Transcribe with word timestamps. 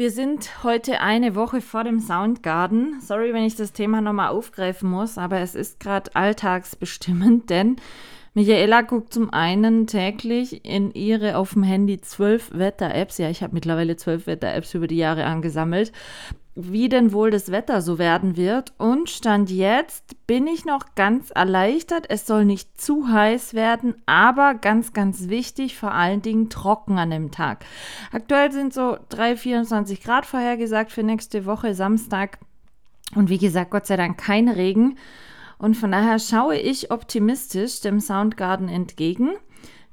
wir 0.00 0.10
sind 0.10 0.64
heute 0.64 1.02
eine 1.02 1.34
Woche 1.34 1.60
vor 1.60 1.84
dem 1.84 2.00
Soundgarden. 2.00 3.02
Sorry, 3.02 3.34
wenn 3.34 3.44
ich 3.44 3.56
das 3.56 3.74
Thema 3.74 4.00
nochmal 4.00 4.30
aufgreifen 4.30 4.88
muss, 4.88 5.18
aber 5.18 5.40
es 5.40 5.54
ist 5.54 5.78
gerade 5.78 6.16
alltagsbestimmend, 6.16 7.50
denn 7.50 7.76
Michaela 8.32 8.80
guckt 8.80 9.12
zum 9.12 9.28
einen 9.30 9.86
täglich 9.86 10.64
in 10.64 10.90
ihre 10.92 11.36
auf 11.36 11.52
dem 11.52 11.64
Handy 11.64 12.00
zwölf 12.00 12.50
Wetter-Apps. 12.54 13.18
Ja, 13.18 13.28
ich 13.28 13.42
habe 13.42 13.52
mittlerweile 13.52 13.96
zwölf 13.96 14.26
Wetter-Apps 14.26 14.72
über 14.72 14.86
die 14.86 14.96
Jahre 14.96 15.26
angesammelt 15.26 15.92
wie 16.68 16.88
denn 16.88 17.12
wohl 17.12 17.30
das 17.30 17.50
Wetter 17.50 17.80
so 17.82 17.98
werden 17.98 18.36
wird. 18.36 18.72
Und 18.78 19.10
stand 19.10 19.50
jetzt 19.50 20.16
bin 20.26 20.46
ich 20.46 20.64
noch 20.64 20.94
ganz 20.94 21.30
erleichtert. 21.30 22.06
Es 22.08 22.26
soll 22.26 22.44
nicht 22.44 22.80
zu 22.80 23.08
heiß 23.08 23.54
werden, 23.54 23.94
aber 24.06 24.54
ganz, 24.54 24.92
ganz 24.92 25.28
wichtig, 25.28 25.76
vor 25.76 25.92
allen 25.92 26.22
Dingen 26.22 26.50
trocken 26.50 26.98
an 26.98 27.10
dem 27.10 27.30
Tag. 27.30 27.64
Aktuell 28.12 28.52
sind 28.52 28.72
so 28.72 28.98
3, 29.08 29.36
24 29.36 30.02
Grad 30.02 30.26
vorhergesagt 30.26 30.92
für 30.92 31.02
nächste 31.02 31.46
Woche 31.46 31.74
Samstag. 31.74 32.38
Und 33.14 33.28
wie 33.28 33.38
gesagt, 33.38 33.70
Gott 33.70 33.86
sei 33.86 33.96
Dank 33.96 34.18
kein 34.18 34.48
Regen. 34.48 34.96
Und 35.58 35.76
von 35.76 35.92
daher 35.92 36.18
schaue 36.18 36.56
ich 36.56 36.90
optimistisch 36.90 37.80
dem 37.80 38.00
Soundgarden 38.00 38.68
entgegen. 38.68 39.32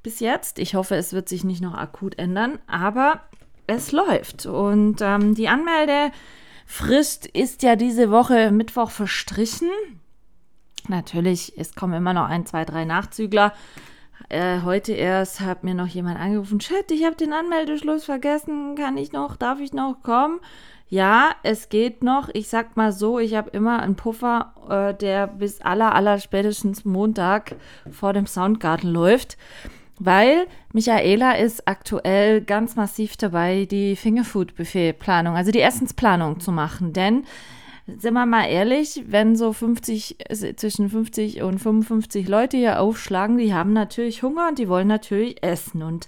Bis 0.03 0.19
jetzt. 0.19 0.59
Ich 0.59 0.75
hoffe, 0.75 0.95
es 0.95 1.13
wird 1.13 1.27
sich 1.27 1.43
nicht 1.43 1.61
noch 1.61 1.73
akut 1.73 2.17
ändern, 2.17 2.59
aber 2.67 3.21
es 3.67 3.91
läuft. 3.91 4.45
Und 4.45 5.01
ähm, 5.01 5.35
die 5.35 5.49
Anmelde 5.49 6.11
Frist 6.69 7.25
ist 7.25 7.63
ja 7.63 7.77
diese 7.77 8.11
Woche 8.11 8.51
Mittwoch 8.51 8.91
verstrichen. 8.91 9.69
Natürlich, 10.89 11.53
es 11.57 11.73
kommen 11.73 11.93
immer 11.93 12.13
noch 12.13 12.27
ein, 12.27 12.45
zwei, 12.45 12.65
drei 12.65 12.83
Nachzügler. 12.83 13.53
Äh, 14.29 14.61
heute 14.63 14.91
erst 14.91 15.39
hat 15.39 15.63
mir 15.63 15.73
noch 15.73 15.87
jemand 15.87 16.19
angerufen, 16.19 16.59
Chat, 16.59 16.91
ich 16.91 17.05
habe 17.05 17.15
den 17.15 17.31
Anmeldeschluss 17.31 18.03
vergessen, 18.03 18.75
kann 18.75 18.97
ich 18.97 19.13
noch, 19.13 19.37
darf 19.37 19.59
ich 19.61 19.71
noch 19.71 20.03
kommen? 20.03 20.39
Ja, 20.89 21.31
es 21.43 21.69
geht 21.69 22.03
noch. 22.03 22.29
Ich 22.33 22.49
sag 22.49 22.75
mal 22.75 22.91
so, 22.91 23.17
ich 23.17 23.35
habe 23.35 23.49
immer 23.51 23.81
einen 23.81 23.95
Puffer, 23.95 24.53
äh, 24.69 24.93
der 24.93 25.27
bis 25.27 25.61
aller, 25.61 25.95
aller 25.95 26.19
spätestens 26.19 26.85
Montag 26.85 27.55
vor 27.91 28.13
dem 28.13 28.27
Soundgarten 28.27 28.89
läuft. 28.89 29.37
Weil 29.99 30.45
Michaela 30.73 31.33
ist 31.37 31.67
aktuell 31.67 32.41
ganz 32.41 32.75
massiv 32.75 33.17
dabei, 33.17 33.65
die 33.65 33.95
Fingerfood-Buffet-Planung, 33.95 35.35
also 35.35 35.51
die 35.51 35.61
Essensplanung 35.61 36.39
zu 36.39 36.51
machen. 36.51 36.93
Denn, 36.93 37.23
sind 37.87 38.13
wir 38.13 38.25
mal 38.27 38.45
ehrlich, 38.45 39.05
wenn 39.07 39.35
so 39.35 39.53
50, 39.53 40.17
zwischen 40.55 40.89
50 40.89 41.41
und 41.41 41.57
55 41.57 42.27
Leute 42.27 42.57
hier 42.57 42.79
aufschlagen, 42.79 43.37
die 43.37 43.53
haben 43.53 43.73
natürlich 43.73 44.21
Hunger 44.21 44.49
und 44.49 44.59
die 44.59 44.69
wollen 44.69 44.87
natürlich 44.87 45.41
essen. 45.43 45.81
Und 45.81 46.07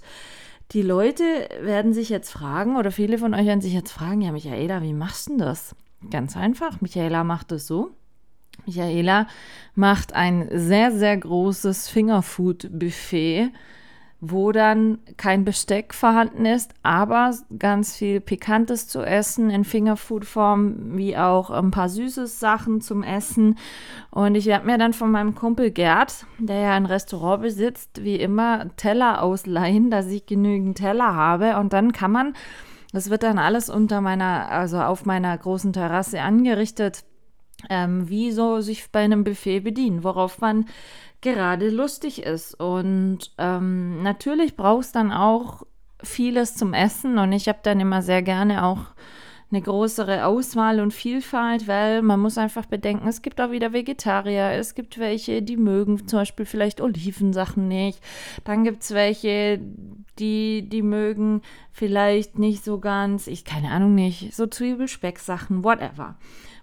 die 0.72 0.82
Leute 0.82 1.24
werden 1.60 1.92
sich 1.92 2.10
jetzt 2.10 2.30
fragen, 2.30 2.76
oder 2.76 2.92
viele 2.92 3.18
von 3.18 3.34
euch 3.34 3.46
werden 3.46 3.60
sich 3.60 3.72
jetzt 3.72 3.90
fragen, 3.90 4.20
ja, 4.20 4.30
Michaela, 4.30 4.82
wie 4.82 4.92
machst 4.92 5.26
du 5.26 5.30
denn 5.30 5.38
das? 5.40 5.74
Ganz 6.10 6.36
einfach. 6.36 6.80
Michaela 6.80 7.24
macht 7.24 7.50
es 7.50 7.66
so. 7.66 7.90
Michaela 8.66 9.26
macht 9.74 10.12
ein 10.12 10.48
sehr, 10.52 10.92
sehr 10.92 11.16
großes 11.16 11.88
Fingerfood-Buffet 11.88 13.50
wo 14.20 14.52
dann 14.52 14.98
kein 15.16 15.44
Besteck 15.44 15.94
vorhanden 15.94 16.44
ist, 16.44 16.74
aber 16.82 17.34
ganz 17.58 17.96
viel 17.96 18.20
Pikantes 18.20 18.86
zu 18.86 19.02
essen 19.02 19.48
in 19.48 19.64
Fingerfood-Form, 19.64 20.96
wie 20.96 21.16
auch 21.16 21.50
ein 21.50 21.70
paar 21.70 21.88
süße 21.88 22.26
Sachen 22.26 22.82
zum 22.82 23.02
Essen. 23.02 23.56
Und 24.10 24.34
ich 24.34 24.44
werde 24.44 24.66
mir 24.66 24.76
dann 24.76 24.92
von 24.92 25.10
meinem 25.10 25.34
Kumpel 25.34 25.70
Gerd, 25.70 26.26
der 26.38 26.60
ja 26.60 26.72
ein 26.72 26.84
Restaurant 26.84 27.42
besitzt, 27.42 28.04
wie 28.04 28.16
immer 28.16 28.66
Teller 28.76 29.22
ausleihen, 29.22 29.90
dass 29.90 30.06
ich 30.08 30.26
genügend 30.26 30.76
Teller 30.76 31.14
habe. 31.14 31.56
Und 31.56 31.72
dann 31.72 31.92
kann 31.92 32.12
man, 32.12 32.34
das 32.92 33.08
wird 33.08 33.22
dann 33.22 33.38
alles 33.38 33.70
unter 33.70 34.02
meiner, 34.02 34.50
also 34.50 34.80
auf 34.80 35.06
meiner 35.06 35.36
großen 35.36 35.72
Terrasse 35.72 36.20
angerichtet, 36.20 37.04
ähm, 37.70 38.08
wie 38.08 38.32
so 38.32 38.60
sich 38.60 38.90
bei 38.90 39.00
einem 39.00 39.24
Buffet 39.24 39.60
bedienen, 39.60 40.04
worauf 40.04 40.40
man 40.40 40.66
gerade 41.20 41.70
lustig 41.70 42.22
ist. 42.22 42.54
Und 42.58 43.30
ähm, 43.38 44.02
natürlich 44.02 44.56
brauchst 44.56 44.94
dann 44.94 45.12
auch 45.12 45.64
vieles 46.02 46.54
zum 46.54 46.72
Essen 46.72 47.18
und 47.18 47.32
ich 47.32 47.48
habe 47.48 47.58
dann 47.62 47.80
immer 47.80 48.02
sehr 48.02 48.22
gerne 48.22 48.64
auch 48.64 48.78
eine 49.50 49.62
größere 49.62 50.26
Auswahl 50.26 50.80
und 50.80 50.94
Vielfalt, 50.94 51.66
weil 51.66 52.02
man 52.02 52.20
muss 52.20 52.38
einfach 52.38 52.66
bedenken, 52.66 53.08
es 53.08 53.20
gibt 53.20 53.40
auch 53.40 53.50
wieder 53.50 53.72
Vegetarier, 53.72 54.52
es 54.52 54.74
gibt 54.74 54.98
welche, 54.98 55.42
die 55.42 55.56
mögen 55.56 56.06
zum 56.06 56.20
Beispiel 56.20 56.46
vielleicht 56.46 56.80
Olivensachen 56.80 57.66
nicht, 57.66 58.00
dann 58.44 58.62
gibt 58.62 58.82
es 58.82 58.94
welche, 58.94 59.60
die, 60.20 60.68
die 60.68 60.82
mögen 60.82 61.42
vielleicht 61.72 62.38
nicht 62.38 62.64
so 62.64 62.78
ganz, 62.78 63.26
ich 63.26 63.44
keine 63.44 63.70
Ahnung 63.70 63.94
nicht, 63.94 64.34
so 64.34 64.46
Zwiebelspecksachen, 64.46 65.64
whatever. 65.64 66.16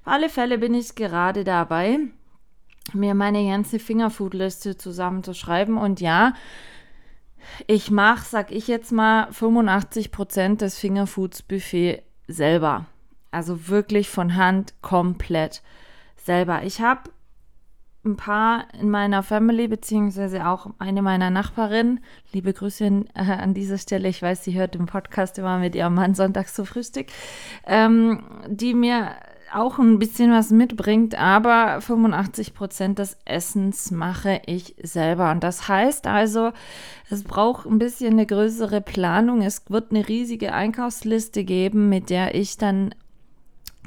Auf 0.05 0.13
alle 0.13 0.29
Fälle 0.29 0.57
bin 0.57 0.73
ich 0.73 0.95
gerade 0.95 1.43
dabei, 1.43 1.99
mir 2.93 3.13
meine 3.13 3.45
ganze 3.45 3.79
Fingerfood-Liste 3.79 4.77
zusammenzuschreiben. 4.77 5.77
Und 5.77 6.01
ja, 6.01 6.33
ich 7.65 7.91
mache, 7.91 8.25
sag 8.25 8.51
ich 8.51 8.67
jetzt 8.67 8.91
mal, 8.91 9.31
85 9.31 10.11
Prozent 10.11 10.61
des 10.61 10.77
Fingerfoods-Buffet 10.77 12.03
selber. 12.27 12.85
Also 13.31 13.67
wirklich 13.67 14.09
von 14.09 14.35
Hand 14.35 14.73
komplett 14.81 15.61
selber. 16.15 16.63
Ich 16.63 16.81
habe 16.81 17.09
ein 18.07 18.15
paar 18.15 18.67
in 18.79 18.89
meiner 18.89 19.21
Family, 19.21 19.67
beziehungsweise 19.67 20.47
auch 20.47 20.67
eine 20.79 21.01
meiner 21.01 21.29
Nachbarinnen, 21.29 21.99
liebe 22.31 22.53
Grüße 22.53 22.85
äh, 22.85 23.03
an 23.13 23.53
dieser 23.53 23.77
Stelle, 23.77 24.07
ich 24.07 24.21
weiß, 24.21 24.43
sie 24.43 24.57
hört 24.57 24.75
den 24.75 24.85
Podcast 24.85 25.37
immer 25.37 25.59
mit 25.59 25.75
ihrem 25.75 25.95
Mann 25.95 26.15
sonntags 26.15 26.53
zu 26.53 26.65
Frühstück, 26.65 27.07
ähm, 27.65 28.23
die 28.47 28.73
mir 28.73 29.11
auch 29.53 29.79
ein 29.79 29.99
bisschen 29.99 30.31
was 30.31 30.51
mitbringt, 30.51 31.15
aber 31.15 31.81
85 31.81 32.53
Prozent 32.53 32.99
des 32.99 33.17
Essens 33.25 33.91
mache 33.91 34.41
ich 34.45 34.75
selber. 34.81 35.31
Und 35.31 35.43
das 35.43 35.67
heißt 35.67 36.07
also, 36.07 36.51
es 37.09 37.23
braucht 37.23 37.65
ein 37.65 37.79
bisschen 37.79 38.13
eine 38.13 38.25
größere 38.25 38.81
Planung. 38.81 39.41
Es 39.41 39.63
wird 39.69 39.91
eine 39.91 40.07
riesige 40.07 40.53
Einkaufsliste 40.53 41.43
geben, 41.43 41.89
mit 41.89 42.09
der 42.09 42.35
ich 42.35 42.57
dann 42.57 42.93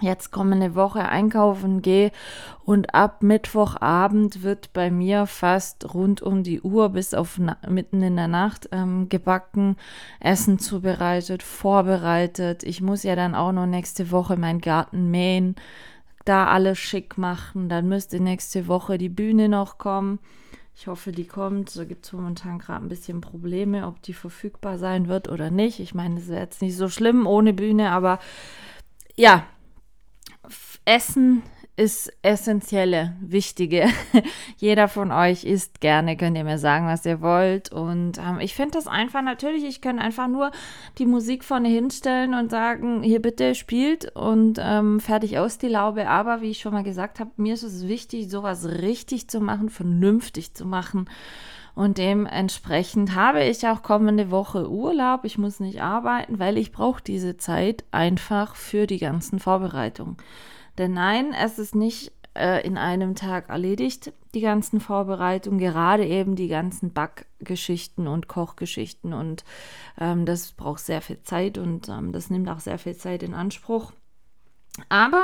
jetzt 0.00 0.30
kommende 0.30 0.74
Woche 0.74 1.08
einkaufen 1.08 1.82
gehe 1.82 2.12
und 2.64 2.94
ab 2.94 3.22
Mittwochabend 3.22 4.42
wird 4.42 4.72
bei 4.72 4.90
mir 4.90 5.26
fast 5.26 5.94
rund 5.94 6.22
um 6.22 6.42
die 6.42 6.60
Uhr 6.60 6.90
bis 6.90 7.14
auf 7.14 7.40
mitten 7.68 8.02
in 8.02 8.16
der 8.16 8.28
Nacht 8.28 8.68
ähm, 8.72 9.08
gebacken, 9.08 9.76
Essen 10.20 10.58
zubereitet, 10.58 11.42
vorbereitet. 11.42 12.62
Ich 12.62 12.80
muss 12.80 13.02
ja 13.02 13.16
dann 13.16 13.34
auch 13.34 13.52
noch 13.52 13.66
nächste 13.66 14.10
Woche 14.10 14.36
meinen 14.36 14.60
Garten 14.60 15.10
mähen, 15.10 15.56
da 16.24 16.46
alles 16.46 16.78
schick 16.78 17.18
machen. 17.18 17.68
Dann 17.68 17.88
müsste 17.88 18.20
nächste 18.20 18.68
Woche 18.68 18.98
die 18.98 19.08
Bühne 19.08 19.48
noch 19.48 19.78
kommen. 19.78 20.18
Ich 20.76 20.86
hoffe, 20.86 21.12
die 21.12 21.26
kommt. 21.26 21.76
Da 21.76 21.84
gibt 21.84 22.06
es 22.06 22.12
momentan 22.12 22.58
gerade 22.58 22.84
ein 22.84 22.88
bisschen 22.88 23.20
Probleme, 23.20 23.86
ob 23.86 24.00
die 24.02 24.14
verfügbar 24.14 24.78
sein 24.78 25.08
wird 25.08 25.28
oder 25.28 25.50
nicht. 25.50 25.80
Ich 25.80 25.94
meine, 25.94 26.18
es 26.18 26.28
wäre 26.28 26.40
jetzt 26.40 26.62
nicht 26.62 26.76
so 26.76 26.88
schlimm 26.88 27.26
ohne 27.26 27.52
Bühne, 27.52 27.90
aber 27.90 28.18
ja, 29.16 29.44
Essen 30.84 31.42
ist 31.80 32.12
essentielle, 32.20 33.14
wichtige. 33.22 33.88
Jeder 34.58 34.86
von 34.86 35.10
euch 35.12 35.44
isst 35.44 35.80
gerne, 35.80 36.18
könnt 36.18 36.36
ihr 36.36 36.44
mir 36.44 36.58
sagen, 36.58 36.86
was 36.86 37.06
ihr 37.06 37.22
wollt. 37.22 37.72
Und 37.72 38.18
ähm, 38.18 38.38
ich 38.40 38.54
finde 38.54 38.72
das 38.72 38.86
einfach 38.86 39.22
natürlich, 39.22 39.64
ich 39.64 39.80
kann 39.80 39.98
einfach 39.98 40.28
nur 40.28 40.50
die 40.98 41.06
Musik 41.06 41.42
vorne 41.42 41.68
hinstellen 41.68 42.34
und 42.34 42.50
sagen, 42.50 43.02
hier 43.02 43.22
bitte 43.22 43.54
spielt 43.54 44.14
und 44.14 44.58
ähm, 44.60 45.00
fertig 45.00 45.38
aus 45.38 45.56
die 45.56 45.68
Laube. 45.68 46.06
Aber 46.06 46.42
wie 46.42 46.50
ich 46.50 46.60
schon 46.60 46.74
mal 46.74 46.82
gesagt 46.82 47.18
habe, 47.18 47.30
mir 47.36 47.54
ist 47.54 47.62
es 47.62 47.88
wichtig, 47.88 48.28
sowas 48.28 48.66
richtig 48.66 49.28
zu 49.28 49.40
machen, 49.40 49.70
vernünftig 49.70 50.52
zu 50.52 50.66
machen. 50.66 51.08
Und 51.74 51.96
dementsprechend 51.96 53.14
habe 53.14 53.42
ich 53.44 53.66
auch 53.66 53.82
kommende 53.82 54.30
Woche 54.30 54.68
Urlaub. 54.68 55.24
Ich 55.24 55.38
muss 55.38 55.60
nicht 55.60 55.80
arbeiten, 55.80 56.38
weil 56.38 56.58
ich 56.58 56.72
brauche 56.72 57.02
diese 57.02 57.38
Zeit 57.38 57.84
einfach 57.90 58.54
für 58.54 58.86
die 58.86 58.98
ganzen 58.98 59.38
Vorbereitungen. 59.38 60.18
Denn 60.80 60.94
nein, 60.94 61.34
es 61.34 61.58
ist 61.58 61.74
nicht 61.74 62.10
äh, 62.34 62.66
in 62.66 62.78
einem 62.78 63.14
Tag 63.14 63.50
erledigt, 63.50 64.14
die 64.32 64.40
ganzen 64.40 64.80
Vorbereitungen, 64.80 65.58
gerade 65.58 66.06
eben 66.06 66.36
die 66.36 66.48
ganzen 66.48 66.94
Backgeschichten 66.94 68.08
und 68.08 68.28
Kochgeschichten. 68.28 69.12
Und 69.12 69.44
ähm, 70.00 70.24
das 70.24 70.52
braucht 70.52 70.80
sehr 70.80 71.02
viel 71.02 71.20
Zeit 71.20 71.58
und 71.58 71.90
ähm, 71.90 72.12
das 72.12 72.30
nimmt 72.30 72.48
auch 72.48 72.60
sehr 72.60 72.78
viel 72.78 72.96
Zeit 72.96 73.22
in 73.22 73.34
Anspruch. 73.34 73.92
Aber 74.88 75.22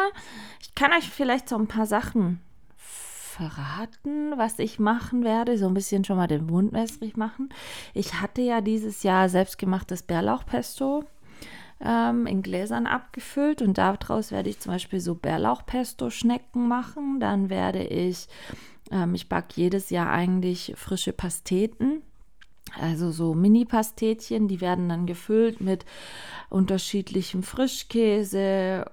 ich 0.61 0.75
kann 0.75 0.93
euch 0.93 1.08
vielleicht 1.08 1.49
so 1.49 1.56
ein 1.56 1.69
paar 1.69 1.87
Sachen 1.87 2.43
verraten, 2.76 4.35
was 4.37 4.58
ich 4.58 4.79
machen 4.79 5.25
werde. 5.25 5.56
So 5.56 5.69
ein 5.69 5.75
bisschen 5.75 6.05
schon 6.05 6.19
mal 6.19 6.26
den 6.26 6.44
Mund 6.44 6.75
wässrig 6.75 7.17
machen. 7.17 7.49
Ich 7.94 8.20
hatte 8.20 8.43
ja 8.43 8.61
dieses 8.61 9.05
Jahr 9.05 9.31
selbstgemachtes 9.31 10.03
Bärlauchpesto 10.03 11.05
ähm, 11.81 12.26
in 12.26 12.43
Gläsern 12.43 12.87
abgefüllt 12.87 13.62
und 13.62 13.78
daraus 13.78 14.32
werde 14.32 14.49
ich 14.49 14.61
zum 14.61 14.73
Beispiel 14.73 15.00
so 15.00 15.14
Bärlauchpesto-Schnecken 15.14 16.67
machen. 16.69 17.20
Dann 17.20 17.50
werde 17.50 17.84
ich, 17.84 18.28
ähm, 18.90 19.14
ich 19.14 19.28
backe 19.28 19.61
jedes 19.61 19.90
Jahr 19.90 20.11
eigentlich 20.11 20.75
frische 20.76 21.12
Pasteten. 21.12 22.02
Also 22.81 23.12
so 23.12 23.34
Mini-Pastetchen, 23.34 24.49
die 24.49 24.61
werden 24.61 24.88
dann 24.88 25.06
gefüllt 25.06 25.61
mit 25.61 25.84
unterschiedlichem 26.50 27.43
Frischkäse, 27.43 28.84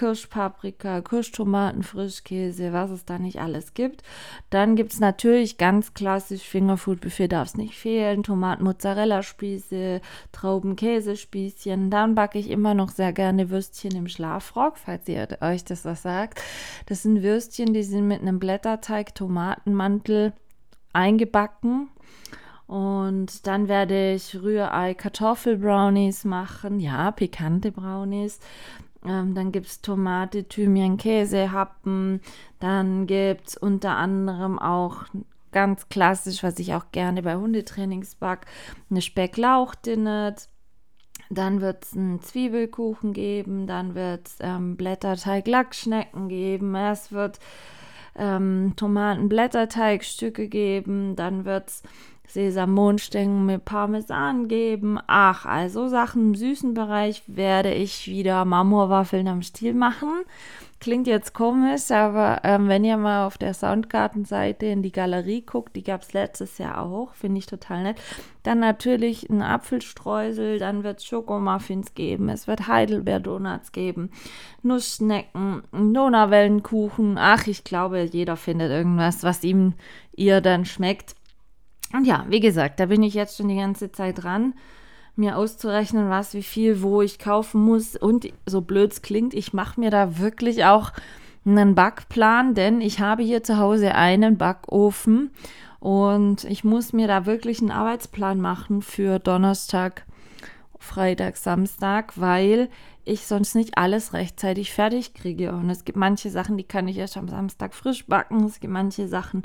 Kirschpaprika, 0.00 1.02
Kirschtomaten, 1.02 1.82
Frischkäse, 1.82 2.72
was 2.72 2.90
es 2.90 3.04
da 3.04 3.18
nicht 3.18 3.38
alles 3.38 3.74
gibt. 3.74 4.02
Dann 4.48 4.74
gibt 4.74 4.94
es 4.94 4.98
natürlich 4.98 5.58
ganz 5.58 5.92
klassisch 5.92 6.40
Fingerfood-Buffet, 6.40 7.28
darf 7.28 7.48
es 7.48 7.56
nicht 7.58 7.74
fehlen. 7.76 8.22
Tomaten-Mozzarella-Spieße, 8.22 10.00
Trauben-Käsespießchen. 10.32 11.90
Dann 11.90 12.14
backe 12.14 12.38
ich 12.38 12.48
immer 12.48 12.72
noch 12.72 12.88
sehr 12.88 13.12
gerne 13.12 13.50
Würstchen 13.50 13.94
im 13.94 14.08
Schlafrock, 14.08 14.78
falls 14.78 15.06
ihr 15.06 15.28
euch 15.42 15.66
das 15.66 15.84
was 15.84 16.00
sagt. 16.00 16.40
Das 16.86 17.02
sind 17.02 17.22
Würstchen, 17.22 17.74
die 17.74 17.82
sind 17.82 18.08
mit 18.08 18.22
einem 18.22 18.38
Blätterteig, 18.38 19.14
Tomatenmantel 19.14 20.32
eingebacken. 20.94 21.90
Und 22.66 23.46
dann 23.46 23.68
werde 23.68 24.14
ich 24.14 24.34
Rührei 24.34 24.94
Kartoffelbrownies 24.94 26.24
machen. 26.24 26.80
Ja, 26.80 27.10
pikante 27.10 27.70
Brownies. 27.70 28.40
Ähm, 29.04 29.34
dann 29.34 29.52
gibt 29.52 29.66
es 29.66 29.80
Tomate, 29.80 30.44
Thymian, 30.44 30.96
Käse, 30.96 31.52
Happen. 31.52 32.20
Dann 32.58 33.06
gibt 33.06 33.48
es 33.48 33.56
unter 33.56 33.96
anderem 33.96 34.58
auch 34.58 35.04
ganz 35.52 35.88
klassisch, 35.88 36.42
was 36.42 36.58
ich 36.58 36.74
auch 36.74 36.92
gerne 36.92 37.22
bei 37.22 37.36
Hundetrainings 37.36 38.14
back, 38.14 38.46
eine 38.90 39.02
Specklauchdinnet. 39.02 40.48
Dann 41.28 41.60
wird 41.60 41.84
es 41.84 41.96
einen 41.96 42.22
Zwiebelkuchen 42.22 43.12
geben, 43.12 43.66
dann 43.66 43.94
wird 43.94 44.26
es 44.26 44.36
ähm, 44.40 44.76
Blätterteig-Lackschnecken 44.76 46.28
geben, 46.28 46.74
es 46.74 47.12
wird 47.12 47.38
ähm, 48.16 48.72
Tomaten-Blätterteigstücke 48.74 50.48
geben, 50.48 51.14
dann 51.14 51.44
wird 51.44 51.68
es 51.68 51.82
Sesammohnstängel 52.32 53.40
mit 53.40 53.64
Parmesan 53.64 54.48
geben. 54.48 54.98
Ach, 55.06 55.46
also 55.46 55.88
Sachen 55.88 56.28
im 56.28 56.34
süßen 56.34 56.74
Bereich 56.74 57.22
werde 57.26 57.72
ich 57.72 58.06
wieder 58.06 58.44
Marmorwaffeln 58.44 59.28
am 59.28 59.42
Stiel 59.42 59.74
machen. 59.74 60.24
Klingt 60.80 61.06
jetzt 61.06 61.34
komisch, 61.34 61.90
aber 61.90 62.40
ähm, 62.42 62.68
wenn 62.68 62.84
ihr 62.84 62.96
mal 62.96 63.26
auf 63.26 63.36
der 63.36 63.52
Soundgarten-Seite 63.52 64.64
in 64.64 64.82
die 64.82 64.92
Galerie 64.92 65.42
guckt, 65.42 65.76
die 65.76 65.82
gab 65.82 66.00
es 66.00 66.14
letztes 66.14 66.56
Jahr 66.56 66.80
auch, 66.80 67.12
finde 67.12 67.38
ich 67.38 67.44
total 67.44 67.82
nett. 67.82 68.00
Dann 68.44 68.60
natürlich 68.60 69.28
ein 69.28 69.42
Apfelstreusel, 69.42 70.58
dann 70.58 70.82
wird 70.82 71.00
es 71.00 71.04
Schokomuffins 71.04 71.92
geben, 71.94 72.30
es 72.30 72.46
wird 72.46 72.66
Heidelbeer-Donuts 72.66 73.72
geben, 73.72 74.10
Nussschnecken, 74.62 75.64
Donauwellenkuchen. 75.72 77.18
Ach, 77.18 77.46
ich 77.46 77.62
glaube, 77.62 78.00
jeder 78.00 78.36
findet 78.36 78.70
irgendwas, 78.70 79.22
was 79.22 79.44
ihm 79.44 79.74
ihr 80.16 80.40
dann 80.40 80.64
schmeckt. 80.64 81.14
Und 81.92 82.06
ja, 82.06 82.24
wie 82.28 82.40
gesagt, 82.40 82.80
da 82.80 82.86
bin 82.86 83.02
ich 83.02 83.14
jetzt 83.14 83.36
schon 83.36 83.48
die 83.48 83.56
ganze 83.56 83.90
Zeit 83.90 84.22
dran, 84.22 84.54
mir 85.16 85.36
auszurechnen, 85.36 86.08
was, 86.08 86.34
wie 86.34 86.42
viel, 86.42 86.82
wo 86.82 87.02
ich 87.02 87.18
kaufen 87.18 87.62
muss. 87.62 87.96
Und 87.96 88.28
so 88.46 88.60
blöd 88.60 88.92
es 88.92 89.02
klingt, 89.02 89.34
ich 89.34 89.52
mache 89.52 89.80
mir 89.80 89.90
da 89.90 90.18
wirklich 90.18 90.64
auch 90.64 90.92
einen 91.44 91.74
Backplan, 91.74 92.54
denn 92.54 92.80
ich 92.80 93.00
habe 93.00 93.22
hier 93.22 93.42
zu 93.42 93.58
Hause 93.58 93.94
einen 93.94 94.36
Backofen 94.36 95.30
und 95.80 96.44
ich 96.44 96.64
muss 96.64 96.92
mir 96.92 97.08
da 97.08 97.26
wirklich 97.26 97.60
einen 97.60 97.70
Arbeitsplan 97.70 98.40
machen 98.40 98.82
für 98.82 99.18
Donnerstag, 99.18 100.04
Freitag, 100.78 101.36
Samstag, 101.36 102.12
weil 102.16 102.68
ich 103.04 103.26
sonst 103.26 103.54
nicht 103.54 103.78
alles 103.78 104.12
rechtzeitig 104.12 104.72
fertig 104.72 105.14
kriege. 105.14 105.52
Und 105.52 105.70
es 105.70 105.84
gibt 105.84 105.96
manche 105.96 106.30
Sachen, 106.30 106.58
die 106.58 106.64
kann 106.64 106.86
ich 106.86 106.98
erst 106.98 107.16
am 107.16 107.28
Samstag 107.28 107.74
frisch 107.74 108.06
backen. 108.06 108.44
Es 108.44 108.60
gibt 108.60 108.72
manche 108.72 109.08
Sachen, 109.08 109.42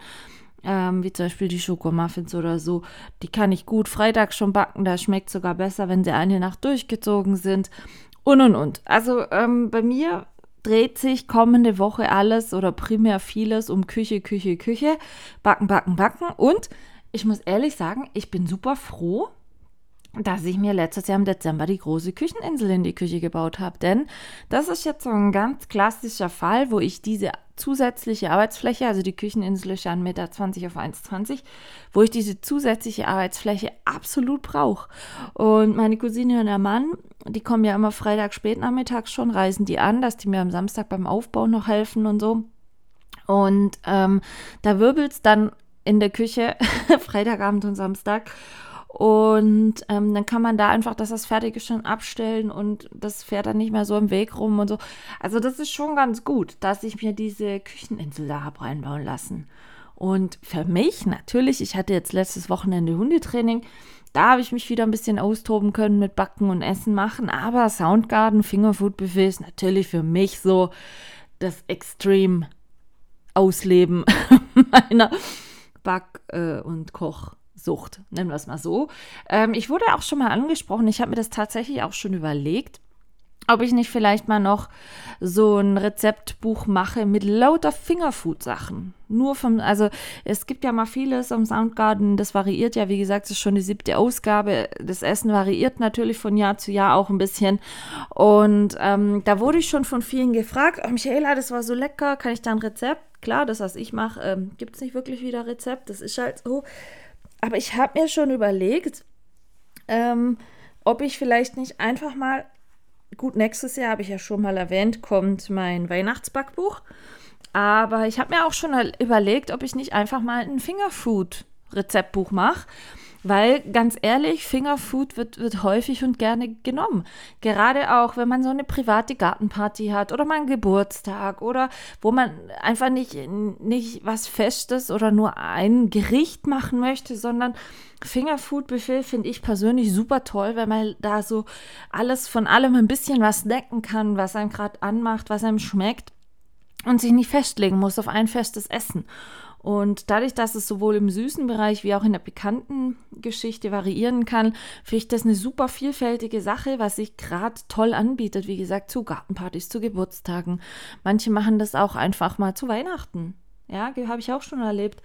ähm, 0.66 1.04
wie 1.04 1.14
zum 1.14 1.28
Beispiel 1.28 1.48
die 1.48 1.60
Schokomuffins 1.60 2.36
oder 2.36 2.60
so. 2.60 2.82
Die 3.22 3.28
kann 3.28 3.52
ich 3.52 3.66
gut 3.66 3.88
Freitag 3.88 4.34
schon 4.34 4.54
backen. 4.54 4.86
Da 4.86 4.98
schmeckt 4.98 5.30
sogar 5.30 5.56
besser, 5.56 5.90
wenn 5.90 6.04
sie 6.04 6.12
eine 6.12 6.40
Nacht 6.40 6.66
durchgezogen 6.66 7.36
sind. 7.36 7.70
Und 8.24 8.42
und 8.42 8.56
und. 8.56 8.82
Also 8.86 9.30
ähm, 9.32 9.70
bei 9.70 9.82
mir 9.82 10.26
dreht 10.64 10.98
sich 10.98 11.28
kommende 11.28 11.78
Woche 11.78 12.12
alles 12.12 12.54
oder 12.54 12.72
primär 12.72 13.20
vieles 13.20 13.70
um 13.70 13.86
Küche, 13.88 14.20
Küche, 14.22 14.58
Küche. 14.58 14.98
Backen, 15.44 15.68
backen, 15.68 15.96
backen. 15.96 16.26
Und 16.38 16.70
ich 17.12 17.24
muss 17.24 17.40
ehrlich 17.40 17.76
sagen, 17.76 18.10
ich 18.14 18.32
bin 18.32 18.48
super 18.48 18.76
froh, 18.76 19.30
dass 20.22 20.44
ich 20.46 20.58
mir 20.58 20.74
letztes 20.74 21.08
Jahr 21.08 21.20
im 21.20 21.26
Dezember 21.26 21.66
die 21.66 21.78
große 21.78 22.14
Kücheninsel 22.14 22.70
in 22.70 22.84
die 22.84 22.96
Küche 22.96 23.20
gebaut 23.20 23.60
habe. 23.60 23.78
Denn 23.80 24.08
das 24.50 24.68
ist 24.68 24.86
jetzt 24.86 25.04
so 25.04 25.10
ein 25.10 25.32
ganz 25.32 25.68
klassischer 25.68 26.30
Fall, 26.30 26.72
wo 26.72 26.80
ich 26.80 27.02
diese 27.02 27.32
zusätzliche 27.56 28.32
Arbeitsfläche, 28.32 28.88
also 28.88 29.02
die 29.02 29.16
Kücheninsel 29.16 29.72
ist 29.72 29.86
ja 29.86 29.94
1,20 29.94 29.98
Meter 29.98 30.24
auf 30.24 30.78
1,20, 30.78 31.40
wo 31.94 32.02
ich 32.02 32.10
diese 32.10 32.42
zusätzliche 32.42 33.08
Arbeitsfläche 33.08 33.72
absolut 33.86 34.42
brauche. 34.42 34.90
Und 35.34 35.76
meine 35.76 35.98
Cousine 35.98 36.40
und 36.42 36.48
der 36.48 36.60
Mann, 36.60 36.92
die 37.28 37.42
kommen 37.42 37.64
ja 37.64 37.76
immer 37.76 37.92
Freitag 37.92 38.34
spät 38.34 38.60
nachmittags 38.60 39.12
schon, 39.12 39.32
reisen 39.32 39.66
die 39.66 39.80
an, 39.80 40.02
dass 40.02 40.18
die 40.18 40.28
mir 40.28 40.42
am 40.42 40.52
Samstag 40.52 40.90
beim 40.90 41.08
Aufbau 41.08 41.48
noch 41.48 41.68
helfen 41.68 42.06
und 42.06 42.20
so. 42.20 42.44
Und 43.28 43.80
ähm, 43.86 44.22
da 44.62 44.80
wirbelt 44.80 45.14
es 45.14 45.22
dann 45.22 45.52
in 45.84 46.00
der 46.00 46.10
Küche, 46.10 46.56
Freitagabend 47.00 47.64
und 47.66 47.76
Samstag. 47.76 48.32
Und 48.98 49.82
ähm, 49.90 50.14
dann 50.14 50.26
kann 50.26 50.42
man 50.42 50.58
da 50.58 50.70
einfach, 50.70 50.96
dass 50.96 51.10
das 51.10 51.26
fertig 51.26 51.58
ist, 51.58 51.66
schon 51.66 51.84
abstellen 51.84 52.50
und 52.50 52.90
das 52.94 53.24
fährt 53.24 53.46
dann 53.46 53.58
nicht 53.58 53.74
mehr 53.74 53.84
so 53.84 53.98
im 53.98 54.10
Weg 54.10 54.38
rum 54.38 54.58
und 54.58 54.70
so. 54.70 54.78
Also 55.20 55.42
das 55.42 55.60
ist 55.60 55.70
schon 55.70 55.98
ganz 55.98 56.24
gut, 56.24 56.56
dass 56.62 56.82
ich 56.82 57.02
mir 57.02 57.12
diese 57.12 57.60
Kücheninsel 57.60 58.26
da 58.26 58.46
habe 58.46 58.62
reinbauen 58.62 59.04
lassen. 59.04 59.50
Und 59.96 60.40
für 60.42 60.64
mich 60.64 61.06
natürlich, 61.06 61.60
ich 61.60 61.76
hatte 61.76 61.92
jetzt 61.92 62.14
letztes 62.14 62.50
Wochenende 62.50 62.98
Hundetraining, 62.98 63.64
da 64.14 64.32
habe 64.32 64.42
ich 64.42 64.54
mich 64.54 64.70
wieder 64.70 64.84
ein 64.86 64.92
bisschen 64.92 65.20
austoben 65.20 65.74
können 65.74 66.00
mit 66.00 66.16
Backen 66.16 66.50
und 66.50 66.62
Essen 66.62 66.94
machen. 66.94 67.30
Aber 67.30 67.68
Soundgarden, 67.68 68.44
Fingerfood 68.44 68.96
Buffet 68.96 69.28
ist 69.28 69.42
natürlich 69.42 69.90
für 69.90 70.04
mich 70.04 70.40
so 70.40 70.70
das 71.40 71.66
Extrem 71.68 72.46
Ausleben 73.34 74.06
meiner 74.72 75.12
Back- 75.84 76.22
äh, 76.30 76.62
und 76.62 76.94
Koch- 76.94 77.36
Sucht, 77.56 78.02
nennen 78.10 78.30
wir 78.30 78.36
es 78.36 78.48
mal 78.48 78.58
so. 78.58 78.90
Ähm, 79.30 79.54
ich 79.54 79.70
wurde 79.70 79.86
auch 79.94 80.02
schon 80.02 80.20
mal 80.20 80.30
angesprochen, 80.30 80.88
ich 80.88 81.02
habe 81.02 81.10
mir 81.10 81.16
das 81.16 81.30
tatsächlich 81.30 81.82
auch 81.84 81.94
schon 81.94 82.14
überlegt, 82.14 82.80
ob 83.48 83.62
ich 83.62 83.74
nicht 83.74 83.90
vielleicht 83.90 84.28
mal 84.28 84.40
noch 84.40 84.70
so 85.20 85.58
ein 85.58 85.78
Rezeptbuch 85.78 86.66
mache 86.66 87.06
mit 87.06 87.24
lauter 87.24 87.72
Fingerfood-Sachen. 87.72 88.94
Nur 89.08 89.36
vom, 89.36 89.60
also 89.60 89.90
es 90.24 90.48
gibt 90.48 90.64
ja 90.64 90.72
mal 90.72 90.88
vieles 90.88 91.32
am 91.32 91.46
Soundgarden, 91.46 92.18
das 92.18 92.34
variiert 92.34 92.76
ja, 92.76 92.90
wie 92.90 92.98
gesagt, 92.98 93.26
es 93.26 93.32
ist 93.32 93.40
schon 93.40 93.54
die 93.54 93.62
siebte 93.62 93.98
Ausgabe. 93.98 94.70
Das 94.80 95.04
Essen 95.04 95.32
variiert 95.32 95.80
natürlich 95.80 96.18
von 96.18 96.38
Jahr 96.38 96.58
zu 96.58 96.72
Jahr 96.72 96.96
auch 96.96 97.10
ein 97.10 97.20
bisschen. 97.20 97.60
Und 98.10 98.76
ähm, 98.80 99.22
da 99.26 99.40
wurde 99.40 99.60
ich 99.60 99.70
schon 99.70 99.86
von 99.86 100.02
vielen 100.02 100.34
gefragt, 100.34 100.82
oh, 100.84 100.90
Michaela, 100.90 101.36
das 101.36 101.52
war 101.52 101.62
so 101.62 101.76
lecker, 101.76 102.16
kann 102.16 102.34
ich 102.34 102.42
da 102.42 102.52
ein 102.52 102.60
Rezept? 102.60 103.02
Klar, 103.22 103.46
das, 103.46 103.60
was 103.60 103.76
ich 103.76 103.94
mache, 103.94 104.22
ähm, 104.22 104.52
gibt 104.58 104.76
es 104.76 104.82
nicht 104.82 104.96
wirklich 104.96 105.22
wieder 105.22 105.46
Rezept. 105.46 105.90
Das 105.90 106.02
ist 106.02 106.18
halt 106.18 106.42
so. 106.44 106.64
Aber 107.46 107.58
ich 107.58 107.76
habe 107.76 108.00
mir 108.00 108.08
schon 108.08 108.32
überlegt, 108.32 109.06
ähm, 109.88 110.40
ob 110.84 111.02
ich 111.02 111.20
vielleicht 111.20 111.58
nicht 111.58 111.80
einfach 111.80 112.16
mal, 112.16 112.48
gut, 113.18 113.36
nächstes 113.36 113.76
Jahr 113.76 113.92
habe 113.92 114.02
ich 114.02 114.08
ja 114.08 114.18
schon 114.18 114.42
mal 114.42 114.58
erwähnt, 114.58 115.04
kommt 115.04 115.52
mein 115.52 115.88
Weihnachtsbackbuch. 115.88 116.82
Aber 117.54 118.08
ich 118.08 118.20
habe 118.20 118.34
mir 118.34 118.48
auch 118.48 118.54
schon 118.54 118.74
überlegt, 118.98 119.52
ob 119.52 119.62
ich 119.62 119.76
nicht 119.76 119.94
einfach 119.94 120.22
mal 120.22 120.42
ein 120.42 120.60
Fingerfood-Rezeptbuch 120.60 122.32
mache 122.32 122.66
weil 123.28 123.62
ganz 123.72 123.98
ehrlich, 124.02 124.46
Fingerfood 124.46 125.18
wird, 125.18 125.40
wird 125.40 125.64
häufig 125.64 126.04
und 126.04 126.20
gerne 126.20 126.56
genommen. 126.64 127.06
Gerade 127.42 127.96
auch, 127.98 128.18
wenn 128.18 128.28
man 128.28 128.44
so 128.44 128.50
eine 128.50 128.64
private 128.64 129.16
Gartenparty 129.16 129.88
hat 129.88 130.12
oder 130.12 130.26
mal 130.26 130.38
einen 130.38 130.48
Geburtstag 130.48 131.42
oder 131.42 131.70
wo 132.02 132.12
man 132.12 132.32
einfach 132.62 132.90
nicht, 132.90 133.16
nicht 133.28 134.06
was 134.06 134.28
Festes 134.28 134.92
oder 134.92 135.12
nur 135.12 135.38
ein 135.38 135.90
Gericht 135.90 136.46
machen 136.46 136.80
möchte, 136.80 137.18
sondern 137.18 137.56
Fingerfood-Buffet 138.04 139.02
finde 139.02 139.30
ich 139.30 139.42
persönlich 139.42 139.92
super 139.92 140.24
toll, 140.24 140.56
weil 140.56 140.68
man 140.68 140.96
da 141.00 141.24
so 141.24 141.46
alles 141.90 142.28
von 142.28 142.46
allem 142.46 142.76
ein 142.76 142.88
bisschen 142.88 143.22
was 143.22 143.40
snacken 143.40 143.82
kann, 143.82 144.18
was 144.18 144.36
einem 144.36 144.50
gerade 144.50 144.82
anmacht, 144.84 145.32
was 145.32 145.44
einem 145.44 145.60
schmeckt 145.60 146.12
und 146.86 147.02
sich 147.02 147.12
nicht 147.12 147.30
festlegen 147.30 147.80
muss 147.80 147.98
auf 148.00 148.08
ein 148.08 148.28
festes 148.28 148.68
Essen. 148.68 149.06
Und 149.66 150.10
dadurch, 150.12 150.36
dass 150.36 150.54
es 150.54 150.68
sowohl 150.68 150.94
im 150.94 151.10
süßen 151.10 151.48
Bereich 151.48 151.84
wie 151.84 151.96
auch 151.96 152.04
in 152.04 152.12
der 152.12 152.20
pikanten 152.20 152.98
Geschichte 153.14 153.72
variieren 153.72 154.26
kann, 154.26 154.54
finde 154.84 154.98
ich 154.98 155.08
das 155.08 155.26
eine 155.26 155.34
super 155.34 155.70
vielfältige 155.70 156.40
Sache, 156.40 156.78
was 156.78 156.98
sich 156.98 157.18
gerade 157.18 157.60
toll 157.68 157.96
anbietet. 157.96 158.46
Wie 158.46 158.58
gesagt, 158.58 158.92
zu 158.92 159.02
Gartenpartys, 159.02 159.68
zu 159.68 159.82
Geburtstagen. 159.82 160.62
Manche 161.04 161.32
machen 161.32 161.58
das 161.58 161.74
auch 161.74 161.96
einfach 161.96 162.38
mal 162.38 162.54
zu 162.54 162.68
Weihnachten. 162.68 163.34
Ja, 163.68 163.92
habe 164.08 164.20
ich 164.20 164.32
auch 164.32 164.44
schon 164.44 164.62
erlebt. 164.62 165.02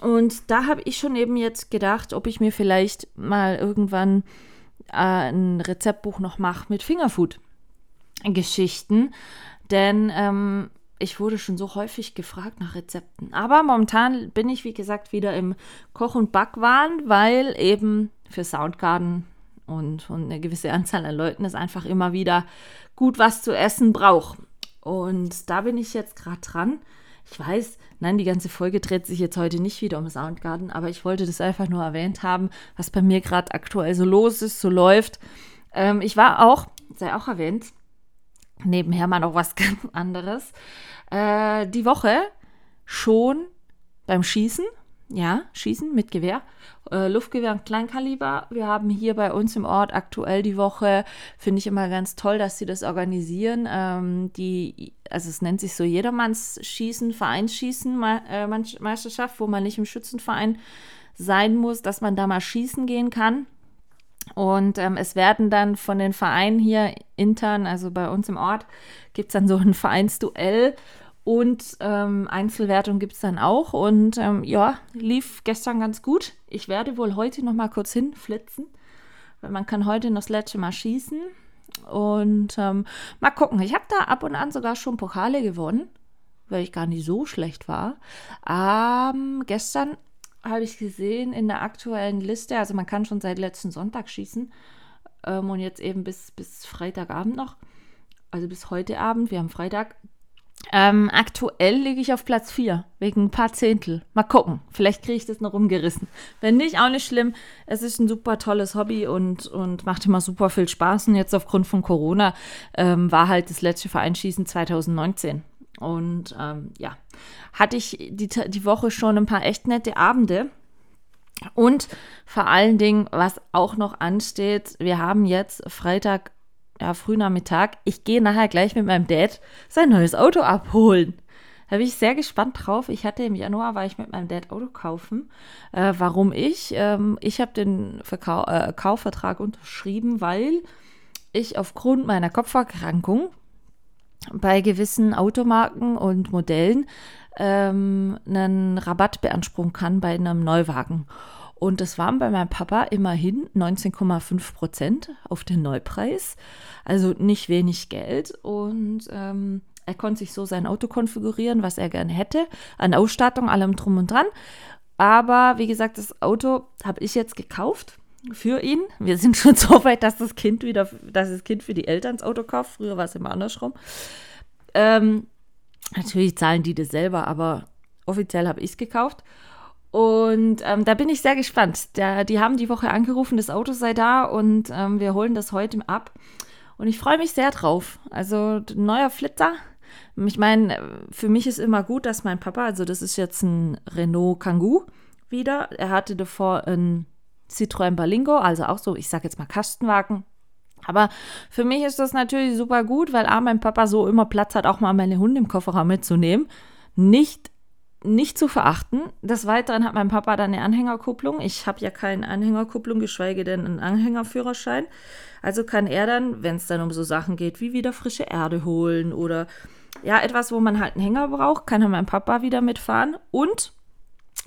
Und 0.00 0.50
da 0.50 0.64
habe 0.64 0.80
ich 0.86 0.96
schon 0.96 1.14
eben 1.14 1.36
jetzt 1.36 1.70
gedacht, 1.70 2.14
ob 2.14 2.26
ich 2.26 2.40
mir 2.40 2.50
vielleicht 2.50 3.08
mal 3.14 3.56
irgendwann 3.56 4.24
äh, 4.90 5.30
ein 5.30 5.60
Rezeptbuch 5.60 6.18
noch 6.18 6.38
mache 6.38 6.64
mit 6.70 6.82
Fingerfood-Geschichten. 6.82 9.12
Denn 9.70 10.10
ähm, 10.14 10.70
ich 10.98 11.20
wurde 11.20 11.38
schon 11.38 11.56
so 11.58 11.74
häufig 11.74 12.14
gefragt 12.14 12.60
nach 12.60 12.74
Rezepten. 12.74 13.32
Aber 13.32 13.62
momentan 13.62 14.30
bin 14.30 14.48
ich, 14.48 14.64
wie 14.64 14.74
gesagt, 14.74 15.12
wieder 15.12 15.34
im 15.36 15.54
Koch- 15.92 16.14
und 16.14 16.32
Backwahn, 16.32 17.02
weil 17.04 17.54
eben 17.58 18.10
für 18.28 18.44
Soundgarden 18.44 19.24
und, 19.66 20.10
und 20.10 20.24
eine 20.24 20.40
gewisse 20.40 20.72
Anzahl 20.72 21.04
an 21.06 21.14
Leuten 21.14 21.44
es 21.44 21.54
einfach 21.54 21.84
immer 21.84 22.12
wieder 22.12 22.44
gut 22.96 23.18
was 23.18 23.42
zu 23.42 23.56
essen 23.56 23.92
braucht. 23.92 24.38
Und 24.80 25.50
da 25.50 25.60
bin 25.60 25.76
ich 25.76 25.94
jetzt 25.94 26.16
gerade 26.16 26.40
dran. 26.40 26.80
Ich 27.30 27.38
weiß, 27.38 27.78
nein, 28.00 28.18
die 28.18 28.24
ganze 28.24 28.48
Folge 28.48 28.80
dreht 28.80 29.06
sich 29.06 29.18
jetzt 29.18 29.36
heute 29.36 29.60
nicht 29.60 29.82
wieder 29.82 29.98
um 29.98 30.08
Soundgarden, 30.08 30.70
aber 30.70 30.88
ich 30.88 31.04
wollte 31.04 31.26
das 31.26 31.40
einfach 31.40 31.68
nur 31.68 31.82
erwähnt 31.82 32.22
haben, 32.22 32.48
was 32.76 32.90
bei 32.90 33.02
mir 33.02 33.20
gerade 33.20 33.52
aktuell 33.52 33.94
so 33.94 34.04
los 34.04 34.40
ist, 34.40 34.60
so 34.60 34.70
läuft. 34.70 35.20
Ähm, 35.74 36.00
ich 36.00 36.16
war 36.16 36.46
auch, 36.46 36.66
sei 36.96 37.14
auch 37.14 37.28
erwähnt, 37.28 37.66
nebenher 38.64 39.06
mal 39.06 39.20
noch 39.20 39.34
was 39.34 39.54
ganz 39.54 39.78
anderes, 39.92 40.52
äh, 41.10 41.66
die 41.66 41.84
Woche 41.84 42.20
schon 42.84 43.46
beim 44.06 44.22
Schießen 44.22 44.64
ja, 45.10 45.44
schießen 45.54 45.94
mit 45.94 46.10
Gewehr, 46.10 46.42
äh, 46.90 47.08
Luftgewehr 47.08 47.52
und 47.52 47.64
Kleinkaliber. 47.64 48.46
Wir 48.50 48.66
haben 48.66 48.90
hier 48.90 49.14
bei 49.14 49.32
uns 49.32 49.56
im 49.56 49.64
Ort 49.64 49.94
aktuell 49.94 50.42
die 50.42 50.58
Woche, 50.58 51.04
finde 51.38 51.60
ich 51.60 51.66
immer 51.66 51.88
ganz 51.88 52.14
toll, 52.14 52.36
dass 52.36 52.58
sie 52.58 52.66
das 52.66 52.82
organisieren. 52.82 53.66
Ähm, 53.70 54.32
die, 54.34 54.92
also 55.08 55.30
es 55.30 55.40
nennt 55.40 55.60
sich 55.60 55.74
so 55.74 55.82
Jedermanns 55.82 56.58
Schießen, 56.62 57.14
Vereinsschießen, 57.14 58.02
äh, 58.28 58.46
Meisterschaft, 58.46 59.40
wo 59.40 59.46
man 59.46 59.62
nicht 59.62 59.78
im 59.78 59.86
Schützenverein 59.86 60.58
sein 61.14 61.56
muss, 61.56 61.80
dass 61.80 62.02
man 62.02 62.14
da 62.14 62.26
mal 62.26 62.40
schießen 62.40 62.86
gehen 62.86 63.08
kann. 63.08 63.46
Und 64.34 64.78
ähm, 64.78 64.96
es 64.96 65.14
werden 65.16 65.50
dann 65.50 65.76
von 65.76 65.98
den 65.98 66.12
Vereinen 66.12 66.58
hier 66.58 66.94
intern, 67.16 67.66
also 67.66 67.90
bei 67.90 68.08
uns 68.08 68.28
im 68.28 68.36
Ort, 68.36 68.66
gibt 69.12 69.28
es 69.28 69.32
dann 69.32 69.48
so 69.48 69.56
ein 69.56 69.74
Vereinsduell 69.74 70.74
und 71.28 71.76
ähm, 71.80 72.26
Einzelwertung 72.30 72.98
gibt 72.98 73.12
es 73.12 73.20
dann 73.20 73.38
auch. 73.38 73.74
Und 73.74 74.16
ähm, 74.16 74.44
ja, 74.44 74.78
lief 74.94 75.44
gestern 75.44 75.78
ganz 75.78 76.00
gut. 76.00 76.32
Ich 76.46 76.68
werde 76.68 76.96
wohl 76.96 77.16
heute 77.16 77.44
noch 77.44 77.52
mal 77.52 77.68
kurz 77.68 77.92
hinflitzen, 77.92 78.66
weil 79.42 79.50
man 79.50 79.66
kann 79.66 79.84
heute 79.84 80.08
noch 80.08 80.22
das 80.22 80.30
letzte 80.30 80.56
Mal 80.56 80.72
schießen. 80.72 81.20
Und 81.90 82.56
ähm, 82.56 82.86
mal 83.20 83.30
gucken. 83.30 83.60
Ich 83.60 83.74
habe 83.74 83.84
da 83.90 84.04
ab 84.04 84.22
und 84.22 84.36
an 84.36 84.52
sogar 84.52 84.74
schon 84.74 84.96
Pokale 84.96 85.42
gewonnen, 85.42 85.88
weil 86.48 86.62
ich 86.62 86.72
gar 86.72 86.86
nicht 86.86 87.04
so 87.04 87.26
schlecht 87.26 87.68
war. 87.68 87.96
Ähm, 88.48 89.42
gestern 89.44 89.98
habe 90.48 90.64
ich 90.64 90.78
gesehen 90.78 91.32
in 91.32 91.48
der 91.48 91.62
aktuellen 91.62 92.20
Liste, 92.20 92.58
also 92.58 92.74
man 92.74 92.86
kann 92.86 93.04
schon 93.04 93.20
seit 93.20 93.38
letzten 93.38 93.70
Sonntag 93.70 94.08
schießen 94.08 94.52
ähm, 95.26 95.50
und 95.50 95.60
jetzt 95.60 95.80
eben 95.80 96.04
bis, 96.04 96.30
bis 96.30 96.66
Freitagabend 96.66 97.36
noch, 97.36 97.56
also 98.30 98.48
bis 98.48 98.70
heute 98.70 98.98
Abend, 98.98 99.30
wir 99.30 99.38
haben 99.38 99.50
Freitag, 99.50 99.96
ähm, 100.72 101.10
aktuell 101.12 101.76
liege 101.76 102.00
ich 102.00 102.12
auf 102.12 102.24
Platz 102.24 102.52
4, 102.52 102.84
wegen 102.98 103.24
ein 103.24 103.30
paar 103.30 103.52
Zehntel. 103.52 104.02
Mal 104.12 104.24
gucken, 104.24 104.60
vielleicht 104.70 105.02
kriege 105.02 105.16
ich 105.16 105.26
das 105.26 105.40
noch 105.40 105.54
umgerissen. 105.54 106.08
Wenn 106.40 106.56
nicht, 106.56 106.78
auch 106.78 106.90
nicht 106.90 107.06
schlimm. 107.06 107.34
Es 107.66 107.82
ist 107.82 107.98
ein 107.98 108.08
super 108.08 108.38
tolles 108.38 108.74
Hobby 108.74 109.06
und, 109.06 109.46
und 109.46 109.86
macht 109.86 110.04
immer 110.04 110.20
super 110.20 110.50
viel 110.50 110.68
Spaß. 110.68 111.08
Und 111.08 111.14
jetzt 111.14 111.34
aufgrund 111.34 111.66
von 111.66 111.82
Corona 111.82 112.34
ähm, 112.76 113.10
war 113.10 113.28
halt 113.28 113.48
das 113.50 113.62
letzte 113.62 113.88
Vereinschießen 113.88 114.44
2019. 114.46 115.42
Und 115.78 116.34
ähm, 116.38 116.72
ja, 116.78 116.96
hatte 117.52 117.76
ich 117.76 117.96
die, 118.10 118.28
die 118.28 118.64
Woche 118.64 118.90
schon 118.90 119.16
ein 119.16 119.26
paar 119.26 119.44
echt 119.44 119.66
nette 119.66 119.96
Abende. 119.96 120.50
Und 121.54 121.88
vor 122.26 122.46
allen 122.46 122.78
Dingen, 122.78 123.08
was 123.12 123.40
auch 123.52 123.76
noch 123.76 124.00
ansteht, 124.00 124.74
wir 124.80 124.98
haben 124.98 125.24
jetzt 125.24 125.62
Freitag 125.70 126.32
ja, 126.80 126.94
Frühnachmittag. 126.94 127.70
Ich 127.84 128.04
gehe 128.04 128.22
nachher 128.22 128.48
gleich 128.48 128.74
mit 128.74 128.86
meinem 128.86 129.06
Dad 129.06 129.40
sein 129.68 129.88
neues 129.88 130.14
Auto 130.14 130.40
abholen. 130.40 131.14
Da 131.70 131.76
bin 131.76 131.86
ich 131.86 131.94
sehr 131.94 132.14
gespannt 132.14 132.58
drauf. 132.58 132.88
Ich 132.88 133.04
hatte 133.04 133.24
im 133.24 133.34
Januar, 133.34 133.74
war 133.74 133.84
ich 133.84 133.98
mit 133.98 134.10
meinem 134.10 134.28
Dad 134.28 134.50
Auto 134.50 134.68
kaufen. 134.68 135.30
Äh, 135.72 135.94
warum 135.98 136.32
ich? 136.32 136.72
Ähm, 136.74 137.18
ich 137.20 137.40
habe 137.40 137.52
den 137.52 138.00
Verkau 138.02 138.44
äh, 138.44 138.72
Kaufvertrag 138.74 139.38
unterschrieben, 139.38 140.20
weil 140.20 140.62
ich 141.32 141.58
aufgrund 141.58 142.06
meiner 142.06 142.30
Kopferkrankung 142.30 143.28
bei 144.32 144.60
gewissen 144.60 145.14
Automarken 145.14 145.96
und 145.96 146.32
Modellen 146.32 146.86
ähm, 147.38 148.18
einen 148.26 148.78
Rabatt 148.78 149.20
beanspruchen 149.20 149.72
kann 149.72 150.00
bei 150.00 150.14
einem 150.14 150.40
Neuwagen. 150.40 151.06
Und 151.54 151.80
das 151.80 151.98
waren 151.98 152.18
bei 152.18 152.30
meinem 152.30 152.48
Papa 152.48 152.84
immerhin 152.84 153.48
19,5 153.54 154.54
Prozent 154.54 155.10
auf 155.28 155.42
den 155.44 155.62
Neupreis. 155.62 156.36
Also 156.84 157.14
nicht 157.18 157.48
wenig 157.48 157.88
Geld. 157.88 158.32
Und 158.42 159.08
ähm, 159.10 159.62
er 159.84 159.94
konnte 159.94 160.20
sich 160.20 160.32
so 160.32 160.44
sein 160.44 160.66
Auto 160.66 160.86
konfigurieren, 160.86 161.62
was 161.62 161.78
er 161.78 161.88
gerne 161.88 162.12
hätte. 162.12 162.46
An 162.76 162.94
Ausstattung, 162.94 163.48
allem 163.48 163.74
drum 163.74 163.96
und 163.98 164.10
dran. 164.10 164.26
Aber 164.98 165.58
wie 165.58 165.66
gesagt, 165.66 165.98
das 165.98 166.22
Auto 166.22 166.68
habe 166.84 167.00
ich 167.00 167.14
jetzt 167.14 167.36
gekauft 167.36 167.98
für 168.34 168.62
ihn. 168.62 168.80
Wir 168.98 169.18
sind 169.18 169.36
schon 169.36 169.54
so 169.56 169.84
weit, 169.84 170.02
dass 170.02 170.18
das 170.18 170.34
Kind 170.34 170.62
wieder, 170.62 170.88
dass 171.02 171.30
das 171.30 171.44
Kind 171.44 171.62
für 171.62 171.74
die 171.74 171.86
Eltern 171.86 172.16
das 172.16 172.26
Auto 172.26 172.42
kauft. 172.42 172.72
Früher 172.76 172.96
war 172.96 173.04
es 173.04 173.14
immer 173.14 173.30
andersrum. 173.30 173.74
Ähm, 174.74 175.26
natürlich 175.96 176.36
zahlen 176.36 176.62
die 176.62 176.74
das 176.74 176.88
selber, 176.88 177.26
aber 177.26 177.68
offiziell 178.06 178.48
habe 178.48 178.60
ich 178.60 178.70
es 178.70 178.76
gekauft. 178.76 179.24
Und 179.90 180.62
ähm, 180.64 180.84
da 180.84 180.94
bin 180.94 181.08
ich 181.08 181.22
sehr 181.22 181.34
gespannt. 181.34 181.96
Der, 181.96 182.24
die 182.24 182.40
haben 182.40 182.56
die 182.56 182.68
Woche 182.68 182.90
angerufen, 182.90 183.36
das 183.36 183.50
Auto 183.50 183.72
sei 183.72 183.94
da 183.94 184.24
und 184.24 184.70
ähm, 184.70 185.00
wir 185.00 185.14
holen 185.14 185.34
das 185.34 185.52
heute 185.52 185.78
ab. 185.88 186.12
Und 186.76 186.88
ich 186.88 186.98
freue 186.98 187.18
mich 187.18 187.32
sehr 187.32 187.50
drauf. 187.50 187.98
Also 188.10 188.60
neuer 188.74 189.10
Flitzer. 189.10 189.54
Ich 190.16 190.38
meine, 190.38 191.06
für 191.10 191.28
mich 191.28 191.46
ist 191.46 191.58
immer 191.58 191.82
gut, 191.82 192.06
dass 192.06 192.24
mein 192.24 192.38
Papa, 192.38 192.64
also 192.64 192.84
das 192.84 193.02
ist 193.02 193.16
jetzt 193.16 193.42
ein 193.42 193.80
Renault 193.90 194.40
Kangoo 194.40 194.84
wieder. 195.28 195.70
Er 195.78 195.90
hatte 195.90 196.16
davor 196.16 196.66
ein 196.66 197.06
Citroën 197.50 197.92
Berlingo, 197.92 198.36
also 198.36 198.64
auch 198.64 198.78
so, 198.78 198.96
ich 198.96 199.08
sage 199.08 199.24
jetzt 199.24 199.38
mal 199.38 199.46
Kastenwagen. 199.46 200.24
Aber 200.86 201.08
für 201.50 201.64
mich 201.64 201.82
ist 201.82 201.98
das 201.98 202.12
natürlich 202.12 202.56
super 202.56 202.84
gut, 202.84 203.12
weil 203.12 203.26
A, 203.26 203.40
mein 203.40 203.60
Papa 203.60 203.86
so 203.86 204.06
immer 204.06 204.26
Platz 204.26 204.54
hat, 204.54 204.66
auch 204.66 204.80
mal 204.80 204.92
meine 204.92 205.18
Hunde 205.18 205.40
im 205.40 205.48
Kofferraum 205.48 205.88
mitzunehmen. 205.88 206.48
Nicht 206.94 207.50
nicht 208.04 208.38
zu 208.38 208.46
verachten. 208.46 209.02
Des 209.22 209.46
Weiteren 209.46 209.84
hat 209.84 209.94
mein 209.94 210.08
Papa 210.08 210.36
dann 210.36 210.54
eine 210.54 210.62
Anhängerkupplung. 210.62 211.40
Ich 211.40 211.66
habe 211.66 211.80
ja 211.80 211.90
keine 211.90 212.28
Anhängerkupplung, 212.28 213.00
geschweige 213.00 213.42
denn 213.44 213.64
einen 213.64 213.80
Anhängerführerschein. 213.80 214.86
Also 215.42 215.64
kann 215.64 215.86
er 215.86 216.06
dann, 216.06 216.42
wenn 216.42 216.56
es 216.56 216.66
dann 216.66 216.80
um 216.80 216.92
so 216.92 217.02
Sachen 217.02 217.36
geht, 217.36 217.60
wie 217.60 217.72
wieder 217.72 217.92
frische 217.92 218.24
Erde 218.24 218.64
holen 218.64 219.12
oder 219.12 219.46
ja, 220.02 220.20
etwas, 220.20 220.52
wo 220.52 220.60
man 220.60 220.78
halt 220.78 220.94
einen 220.94 221.04
Hänger 221.04 221.28
braucht, 221.28 221.66
kann 221.66 221.82
er 221.82 221.88
mein 221.88 222.06
Papa 222.06 222.42
wieder 222.42 222.60
mitfahren. 222.60 223.16
Und 223.32 223.72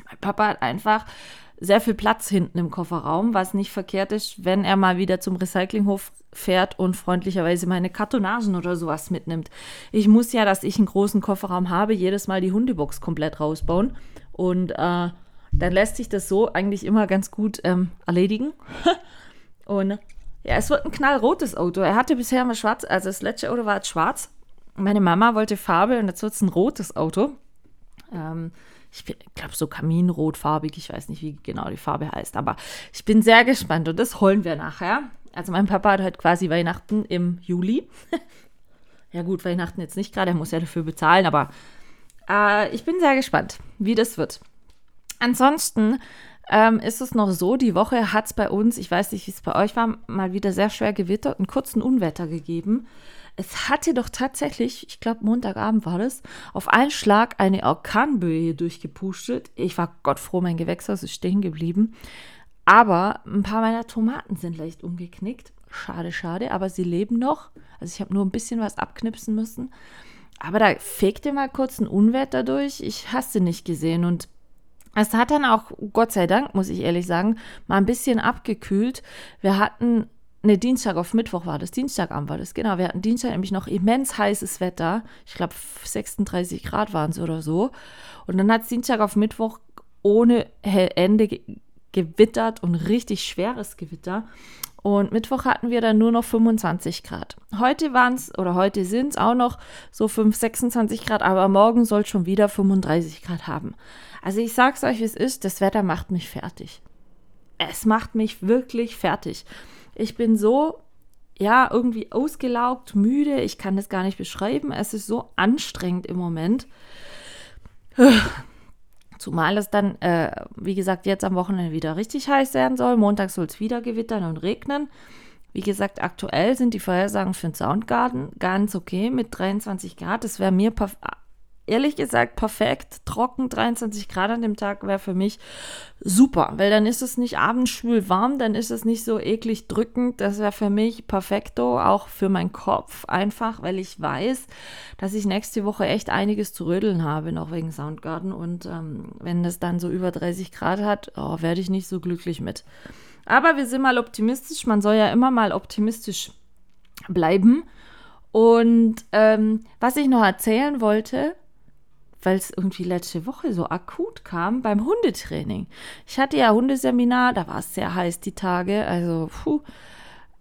mein 0.05 0.17
Papa 0.19 0.47
hat 0.47 0.61
einfach 0.61 1.05
sehr 1.61 1.79
viel 1.79 1.93
Platz 1.93 2.27
hinten 2.27 2.57
im 2.57 2.71
Kofferraum, 2.71 3.35
was 3.35 3.53
nicht 3.53 3.71
verkehrt 3.71 4.11
ist, 4.11 4.43
wenn 4.43 4.65
er 4.65 4.75
mal 4.75 4.97
wieder 4.97 5.19
zum 5.19 5.35
Recyclinghof 5.35 6.11
fährt 6.33 6.79
und 6.79 6.97
freundlicherweise 6.97 7.67
meine 7.67 7.91
Kartonagen 7.91 8.55
oder 8.55 8.75
sowas 8.75 9.11
mitnimmt. 9.11 9.51
Ich 9.91 10.07
muss 10.07 10.33
ja, 10.33 10.43
dass 10.43 10.63
ich 10.63 10.77
einen 10.77 10.87
großen 10.87 11.21
Kofferraum 11.21 11.69
habe, 11.69 11.93
jedes 11.93 12.27
Mal 12.27 12.41
die 12.41 12.51
Hundebox 12.51 12.99
komplett 12.99 13.39
rausbauen. 13.39 13.95
Und 14.31 14.71
äh, 14.71 14.75
dann 14.75 15.71
lässt 15.71 15.97
sich 15.97 16.09
das 16.09 16.27
so 16.27 16.51
eigentlich 16.51 16.83
immer 16.83 17.05
ganz 17.05 17.29
gut 17.29 17.61
ähm, 17.63 17.91
erledigen. 18.07 18.53
und 19.65 19.99
ja, 20.43 20.55
es 20.55 20.71
wird 20.71 20.83
ein 20.83 20.91
knallrotes 20.91 21.55
Auto. 21.55 21.81
Er 21.81 21.95
hatte 21.95 22.15
bisher 22.15 22.41
immer 22.41 22.55
schwarz, 22.55 22.83
also 22.85 23.07
das 23.07 23.21
letzte 23.21 23.51
Auto 23.51 23.65
war 23.65 23.75
jetzt 23.75 23.87
schwarz. 23.87 24.31
Meine 24.75 25.01
Mama 25.01 25.35
wollte 25.35 25.57
Farbe 25.57 25.99
und 25.99 26.07
jetzt 26.07 26.23
wird 26.23 26.33
es 26.33 26.41
ein 26.41 26.49
rotes 26.49 26.95
Auto. 26.95 27.33
Ähm, 28.11 28.51
ich 28.91 29.05
glaube, 29.35 29.55
so 29.55 29.67
kaminrotfarbig, 29.67 30.77
ich 30.77 30.91
weiß 30.91 31.09
nicht, 31.09 31.21
wie 31.21 31.37
genau 31.43 31.69
die 31.69 31.77
Farbe 31.77 32.11
heißt, 32.11 32.35
aber 32.35 32.57
ich 32.93 33.05
bin 33.05 33.21
sehr 33.21 33.45
gespannt 33.45 33.87
und 33.87 33.97
das 33.97 34.19
holen 34.19 34.43
wir 34.43 34.55
nachher. 34.55 35.03
Also 35.33 35.51
mein 35.53 35.65
Papa 35.65 35.91
hat 35.91 36.01
halt 36.01 36.17
quasi 36.17 36.49
Weihnachten 36.49 37.05
im 37.05 37.39
Juli. 37.41 37.87
ja 39.11 39.21
gut, 39.21 39.45
Weihnachten 39.45 39.79
jetzt 39.79 39.95
nicht 39.95 40.13
gerade, 40.13 40.31
er 40.31 40.35
muss 40.35 40.51
ja 40.51 40.59
dafür 40.59 40.83
bezahlen, 40.83 41.25
aber 41.25 41.49
äh, 42.29 42.73
ich 42.75 42.83
bin 42.83 42.99
sehr 42.99 43.15
gespannt, 43.15 43.59
wie 43.79 43.95
das 43.95 44.17
wird. 44.17 44.41
Ansonsten 45.19 45.99
ähm, 46.49 46.79
ist 46.79 47.01
es 47.01 47.13
noch 47.13 47.31
so, 47.31 47.55
die 47.55 47.75
Woche 47.75 48.13
hat 48.13 48.25
es 48.25 48.33
bei 48.33 48.49
uns, 48.49 48.77
ich 48.77 48.89
weiß 48.89 49.11
nicht, 49.11 49.27
wie 49.27 49.31
es 49.31 49.41
bei 49.41 49.55
euch 49.55 49.75
war, 49.75 49.97
mal 50.07 50.33
wieder 50.33 50.51
sehr 50.51 50.69
schwer 50.69 50.93
gewittert 50.93 51.39
und 51.39 51.47
kurzen 51.47 51.81
Unwetter 51.81 52.27
gegeben. 52.27 52.87
Es 53.37 53.69
hatte 53.69 53.93
doch 53.93 54.09
tatsächlich, 54.09 54.85
ich 54.87 54.99
glaube 54.99 55.23
Montagabend 55.25 55.85
war 55.85 55.97
das, 55.97 56.21
auf 56.53 56.67
einen 56.67 56.91
Schlag 56.91 57.35
eine 57.39 57.63
Orkanböe 57.63 58.53
durchgepustet. 58.53 59.51
Ich 59.55 59.77
war 59.77 59.95
gottfroh, 60.03 60.41
mein 60.41 60.57
Gewächshaus 60.57 61.03
ist 61.03 61.13
stehen 61.13 61.41
geblieben. 61.41 61.93
Aber 62.65 63.21
ein 63.25 63.43
paar 63.43 63.61
meiner 63.61 63.87
Tomaten 63.87 64.35
sind 64.35 64.57
leicht 64.57 64.83
umgeknickt. 64.83 65.53
Schade, 65.69 66.11
schade, 66.11 66.51
aber 66.51 66.69
sie 66.69 66.83
leben 66.83 67.17
noch. 67.17 67.49
Also 67.79 67.93
ich 67.95 68.01
habe 68.01 68.13
nur 68.13 68.25
ein 68.25 68.31
bisschen 68.31 68.59
was 68.59 68.77
abknipsen 68.77 69.33
müssen. 69.33 69.71
aber 70.39 70.59
da 70.59 70.75
fegte 70.75 71.33
mal 71.33 71.49
kurz 71.49 71.79
ein 71.79 71.87
Unwetter 71.87 72.43
durch. 72.43 72.81
Ich 72.81 73.13
hasse 73.13 73.39
nicht 73.39 73.65
gesehen 73.65 74.05
und 74.05 74.27
es 74.95 75.13
hat 75.13 75.31
dann 75.31 75.45
auch, 75.45 75.71
Gott 75.93 76.11
sei 76.11 76.27
Dank, 76.27 76.53
muss 76.53 76.69
ich 76.69 76.81
ehrlich 76.81 77.07
sagen, 77.07 77.37
mal 77.67 77.77
ein 77.77 77.85
bisschen 77.85 78.19
abgekühlt. 78.19 79.03
Wir 79.39 79.57
hatten, 79.57 80.09
ne, 80.43 80.57
Dienstag 80.57 80.97
auf 80.97 81.13
Mittwoch 81.13 81.45
war 81.45 81.59
das, 81.59 81.71
Dienstagabend 81.71 82.29
war 82.29 82.37
das, 82.37 82.53
genau. 82.53 82.77
Wir 82.77 82.89
hatten 82.89 83.01
Dienstag 83.01 83.31
nämlich 83.31 83.51
noch 83.51 83.67
immens 83.67 84.17
heißes 84.17 84.59
Wetter. 84.59 85.03
Ich 85.25 85.35
glaube, 85.35 85.53
36 85.83 86.63
Grad 86.63 86.93
waren 86.93 87.11
es 87.11 87.19
oder 87.19 87.41
so. 87.41 87.71
Und 88.27 88.37
dann 88.37 88.51
hat 88.51 88.63
es 88.63 88.67
Dienstag 88.67 88.99
auf 88.99 89.15
Mittwoch 89.15 89.59
ohne 90.01 90.47
Ende 90.61 91.39
gewittert 91.91 92.63
und 92.63 92.75
richtig 92.75 93.23
schweres 93.23 93.77
Gewitter. 93.77 94.25
Und 94.83 95.11
Mittwoch 95.11 95.45
hatten 95.45 95.69
wir 95.69 95.79
dann 95.79 95.99
nur 95.99 96.11
noch 96.11 96.23
25 96.23 97.03
Grad. 97.03 97.35
Heute 97.59 97.93
waren 97.93 98.15
es, 98.15 98.35
oder 98.37 98.55
heute 98.55 98.83
sind 98.83 99.09
es 99.09 99.17
auch 99.17 99.35
noch 99.35 99.59
so 99.91 100.07
5, 100.07 100.35
26 100.35 101.05
Grad, 101.05 101.21
aber 101.21 101.47
morgen 101.49 101.85
soll 101.85 102.05
schon 102.05 102.25
wieder 102.25 102.49
35 102.49 103.21
Grad 103.21 103.47
haben. 103.47 103.75
Also 104.21 104.39
ich 104.39 104.53
sag's 104.53 104.83
euch, 104.83 104.99
wie 104.99 105.05
es 105.05 105.15
ist, 105.15 105.45
das 105.45 105.61
Wetter 105.61 105.83
macht 105.83 106.11
mich 106.11 106.29
fertig. 106.29 106.81
Es 107.57 107.85
macht 107.85 108.15
mich 108.15 108.45
wirklich 108.45 108.95
fertig. 108.95 109.45
Ich 109.95 110.15
bin 110.15 110.37
so, 110.37 110.79
ja, 111.37 111.69
irgendwie 111.71 112.11
ausgelaugt, 112.11 112.95
müde. 112.95 113.41
Ich 113.41 113.57
kann 113.57 113.75
das 113.75 113.89
gar 113.89 114.03
nicht 114.03 114.17
beschreiben. 114.17 114.71
Es 114.71 114.93
ist 114.93 115.07
so 115.07 115.29
anstrengend 115.35 116.05
im 116.05 116.17
Moment. 116.17 116.67
Zumal 119.17 119.57
es 119.57 119.69
dann, 119.69 119.99
äh, 120.01 120.31
wie 120.55 120.75
gesagt, 120.75 121.05
jetzt 121.05 121.23
am 121.23 121.35
Wochenende 121.35 121.71
wieder 121.71 121.95
richtig 121.95 122.27
heiß 122.27 122.53
werden 122.53 122.77
soll. 122.77 122.97
Montag 122.97 123.29
soll 123.29 123.45
es 123.45 123.59
wieder 123.59 123.81
gewittern 123.81 124.23
und 124.23 124.37
regnen. 124.37 124.89
Wie 125.53 125.61
gesagt, 125.61 126.01
aktuell 126.01 126.55
sind 126.55 126.73
die 126.73 126.79
Vorhersagen 126.79 127.33
für 127.33 127.47
den 127.47 127.53
Soundgarten 127.53 128.31
ganz 128.39 128.73
okay 128.73 129.09
mit 129.09 129.27
23 129.31 129.97
Grad. 129.97 130.23
Das 130.23 130.39
wäre 130.39 130.51
mir 130.51 130.71
ehrlich 131.71 131.95
gesagt 131.95 132.35
perfekt. 132.35 133.01
Trocken, 133.05 133.49
23 133.49 134.07
Grad 134.09 134.29
an 134.29 134.41
dem 134.41 134.55
Tag 134.55 134.85
wäre 134.85 134.99
für 134.99 135.13
mich 135.13 135.39
super, 135.99 136.53
weil 136.57 136.69
dann 136.69 136.85
ist 136.85 137.01
es 137.01 137.17
nicht 137.17 137.37
abends 137.37 137.71
schwül 137.71 138.09
warm, 138.09 138.37
dann 138.37 138.55
ist 138.55 138.71
es 138.71 138.85
nicht 138.85 139.03
so 139.03 139.19
eklig 139.19 139.67
drückend. 139.67 140.19
Das 140.19 140.39
wäre 140.39 140.51
für 140.51 140.69
mich 140.69 141.07
perfekto, 141.07 141.79
auch 141.79 142.07
für 142.07 142.29
meinen 142.29 142.51
Kopf 142.51 143.05
einfach, 143.05 143.61
weil 143.61 143.79
ich 143.79 143.99
weiß, 143.99 144.47
dass 144.97 145.13
ich 145.13 145.25
nächste 145.25 145.63
Woche 145.63 145.85
echt 145.85 146.09
einiges 146.09 146.53
zu 146.53 146.65
rödeln 146.65 147.03
habe, 147.03 147.31
noch 147.31 147.51
wegen 147.51 147.71
Soundgarden. 147.71 148.33
Und 148.33 148.65
ähm, 148.65 149.13
wenn 149.19 149.45
es 149.45 149.59
dann 149.59 149.79
so 149.79 149.89
über 149.89 150.11
30 150.11 150.51
Grad 150.51 150.81
hat, 150.81 151.13
oh, 151.15 151.41
werde 151.41 151.61
ich 151.61 151.69
nicht 151.69 151.87
so 151.87 151.99
glücklich 151.99 152.41
mit. 152.41 152.65
Aber 153.25 153.55
wir 153.55 153.65
sind 153.65 153.81
mal 153.81 153.97
optimistisch. 153.97 154.65
Man 154.65 154.81
soll 154.81 154.95
ja 154.95 155.11
immer 155.11 155.31
mal 155.31 155.53
optimistisch 155.53 156.31
bleiben. 157.07 157.63
Und 158.31 159.05
ähm, 159.11 159.65
was 159.79 159.97
ich 159.97 160.07
noch 160.07 160.23
erzählen 160.23 160.81
wollte, 160.81 161.35
weil 162.21 162.37
es 162.37 162.51
irgendwie 162.55 162.83
letzte 162.83 163.25
Woche 163.25 163.53
so 163.53 163.67
akut 163.67 164.23
kam 164.23 164.61
beim 164.61 164.85
Hundetraining. 164.85 165.67
Ich 166.05 166.19
hatte 166.19 166.37
ja 166.37 166.51
Hundeseminar, 166.51 167.33
da 167.33 167.47
war 167.47 167.59
es 167.59 167.73
sehr 167.73 167.95
heiß 167.95 168.19
die 168.19 168.35
Tage, 168.35 168.85
also 168.85 169.29
puh. 169.43 169.61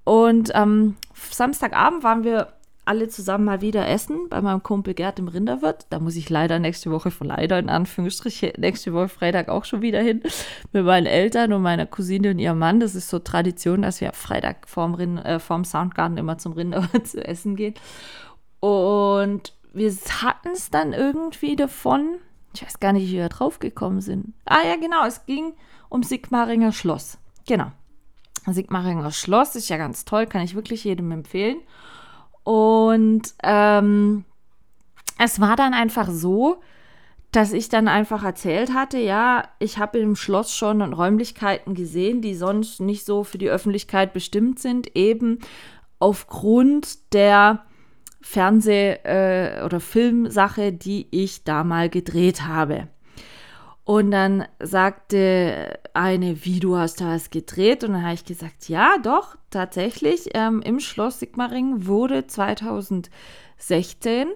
Und 0.04 0.54
am 0.54 0.96
Samstagabend 1.14 2.02
waren 2.02 2.25
wir 2.25 2.52
alle 2.90 3.08
zusammen 3.08 3.44
mal 3.44 3.60
wieder 3.60 3.87
essen 3.88 4.28
bei 4.28 4.40
meinem 4.40 4.62
Kumpel 4.62 4.94
Gerd 4.94 5.20
im 5.20 5.28
Rinderwirt. 5.28 5.87
Da 5.90 6.00
muss 6.00 6.16
ich 6.16 6.28
leider 6.28 6.58
nächste 6.58 6.90
Woche, 6.90 7.12
von 7.12 7.28
leider 7.28 7.58
in 7.58 7.68
Anführungsstrichen, 7.68 8.52
nächste 8.56 8.92
Woche 8.92 9.08
Freitag 9.08 9.49
auch 9.49 9.64
schon 9.64 9.82
wieder 9.82 10.00
hin 10.00 10.22
mit 10.72 10.84
meinen 10.84 11.06
Eltern 11.06 11.52
und 11.52 11.62
meiner 11.62 11.87
Cousine 11.87 12.30
und 12.30 12.40
ihrem 12.40 12.58
Mann. 12.58 12.80
Das 12.80 12.96
ist 12.96 13.08
so 13.08 13.20
Tradition, 13.20 13.82
dass 13.82 14.00
wir 14.00 14.12
Freitag 14.12 14.68
vorm, 14.68 14.94
Rind, 14.94 15.25
äh, 15.25 15.38
vorm 15.38 15.64
Soundgarten 15.64 16.16
immer 16.16 16.38
zum 16.38 16.54
Rinderwirt 16.54 17.06
zu 17.06 17.25
essen 17.25 17.54
gehen. 17.54 17.75
Und 18.58 19.52
wir 19.72 19.92
hatten 20.22 20.50
es 20.52 20.70
dann 20.70 20.92
irgendwie 20.92 21.56
davon. 21.56 22.16
Ich 22.54 22.62
weiß 22.62 22.80
gar 22.80 22.92
nicht, 22.92 23.08
wie 23.08 23.16
wir 23.16 23.28
drauf 23.28 23.58
gekommen 23.58 24.00
sind. 24.00 24.34
Ah 24.44 24.62
ja, 24.66 24.76
genau, 24.76 25.04
es 25.04 25.24
ging 25.26 25.52
um 25.88 26.02
Sigmaringer 26.02 26.73
Schloss. 26.73 27.18
Genau. 27.47 27.71
Sigmaringer 28.47 29.10
Schloss 29.10 29.54
ist 29.54 29.68
ja 29.68 29.76
ganz 29.76 30.04
toll, 30.04 30.26
kann 30.26 30.42
ich 30.42 30.54
wirklich 30.54 30.84
jedem 30.84 31.12
empfehlen. 31.12 31.58
Und 32.42 33.34
ähm, 33.42 34.25
es 35.18 35.40
war 35.40 35.56
dann 35.56 35.75
einfach 35.75 36.08
so, 36.10 36.60
dass 37.32 37.52
ich 37.52 37.68
dann 37.68 37.86
einfach 37.86 38.25
erzählt 38.25 38.75
hatte, 38.75 38.99
ja, 38.99 39.45
ich 39.60 39.78
habe 39.78 39.99
im 39.99 40.16
Schloss 40.16 40.52
schon 40.52 40.80
Räumlichkeiten 40.82 41.75
gesehen, 41.75 42.23
die 42.23 42.34
sonst 42.34 42.80
nicht 42.80 43.04
so 43.04 43.23
für 43.23 43.38
die 43.38 43.50
Öffentlichkeit 43.50 44.12
bestimmt 44.12 44.58
sind, 44.58 44.97
eben 44.97 45.38
aufgrund 46.00 47.12
der 47.12 47.64
Fernseh- 48.23 48.99
äh, 49.04 49.63
oder 49.65 49.80
Filmsache, 49.80 50.73
die 50.73 51.09
ich 51.11 51.45
da 51.45 51.65
mal 51.65 51.89
gedreht 51.89 52.47
habe. 52.47 52.89
Und 53.85 54.11
dann 54.13 54.47
sagte 54.61 55.80
eine, 55.95 56.45
wie 56.45 56.61
du 56.61 56.76
hast 56.76 57.00
da 57.00 57.15
was 57.15 57.30
gedreht? 57.30 57.83
Und 57.83 57.95
dann 57.95 58.04
habe 58.04 58.15
ich 58.15 58.25
gesagt, 58.25 58.69
ja, 58.69 58.97
doch, 59.02 59.37
tatsächlich. 59.50 60.30
Ähm, 60.35 60.63
Im 60.63 60.78
Schloss 60.80 61.19
Sigmaring 61.19 61.87
wurde 61.87 62.26
2016, 62.26 64.28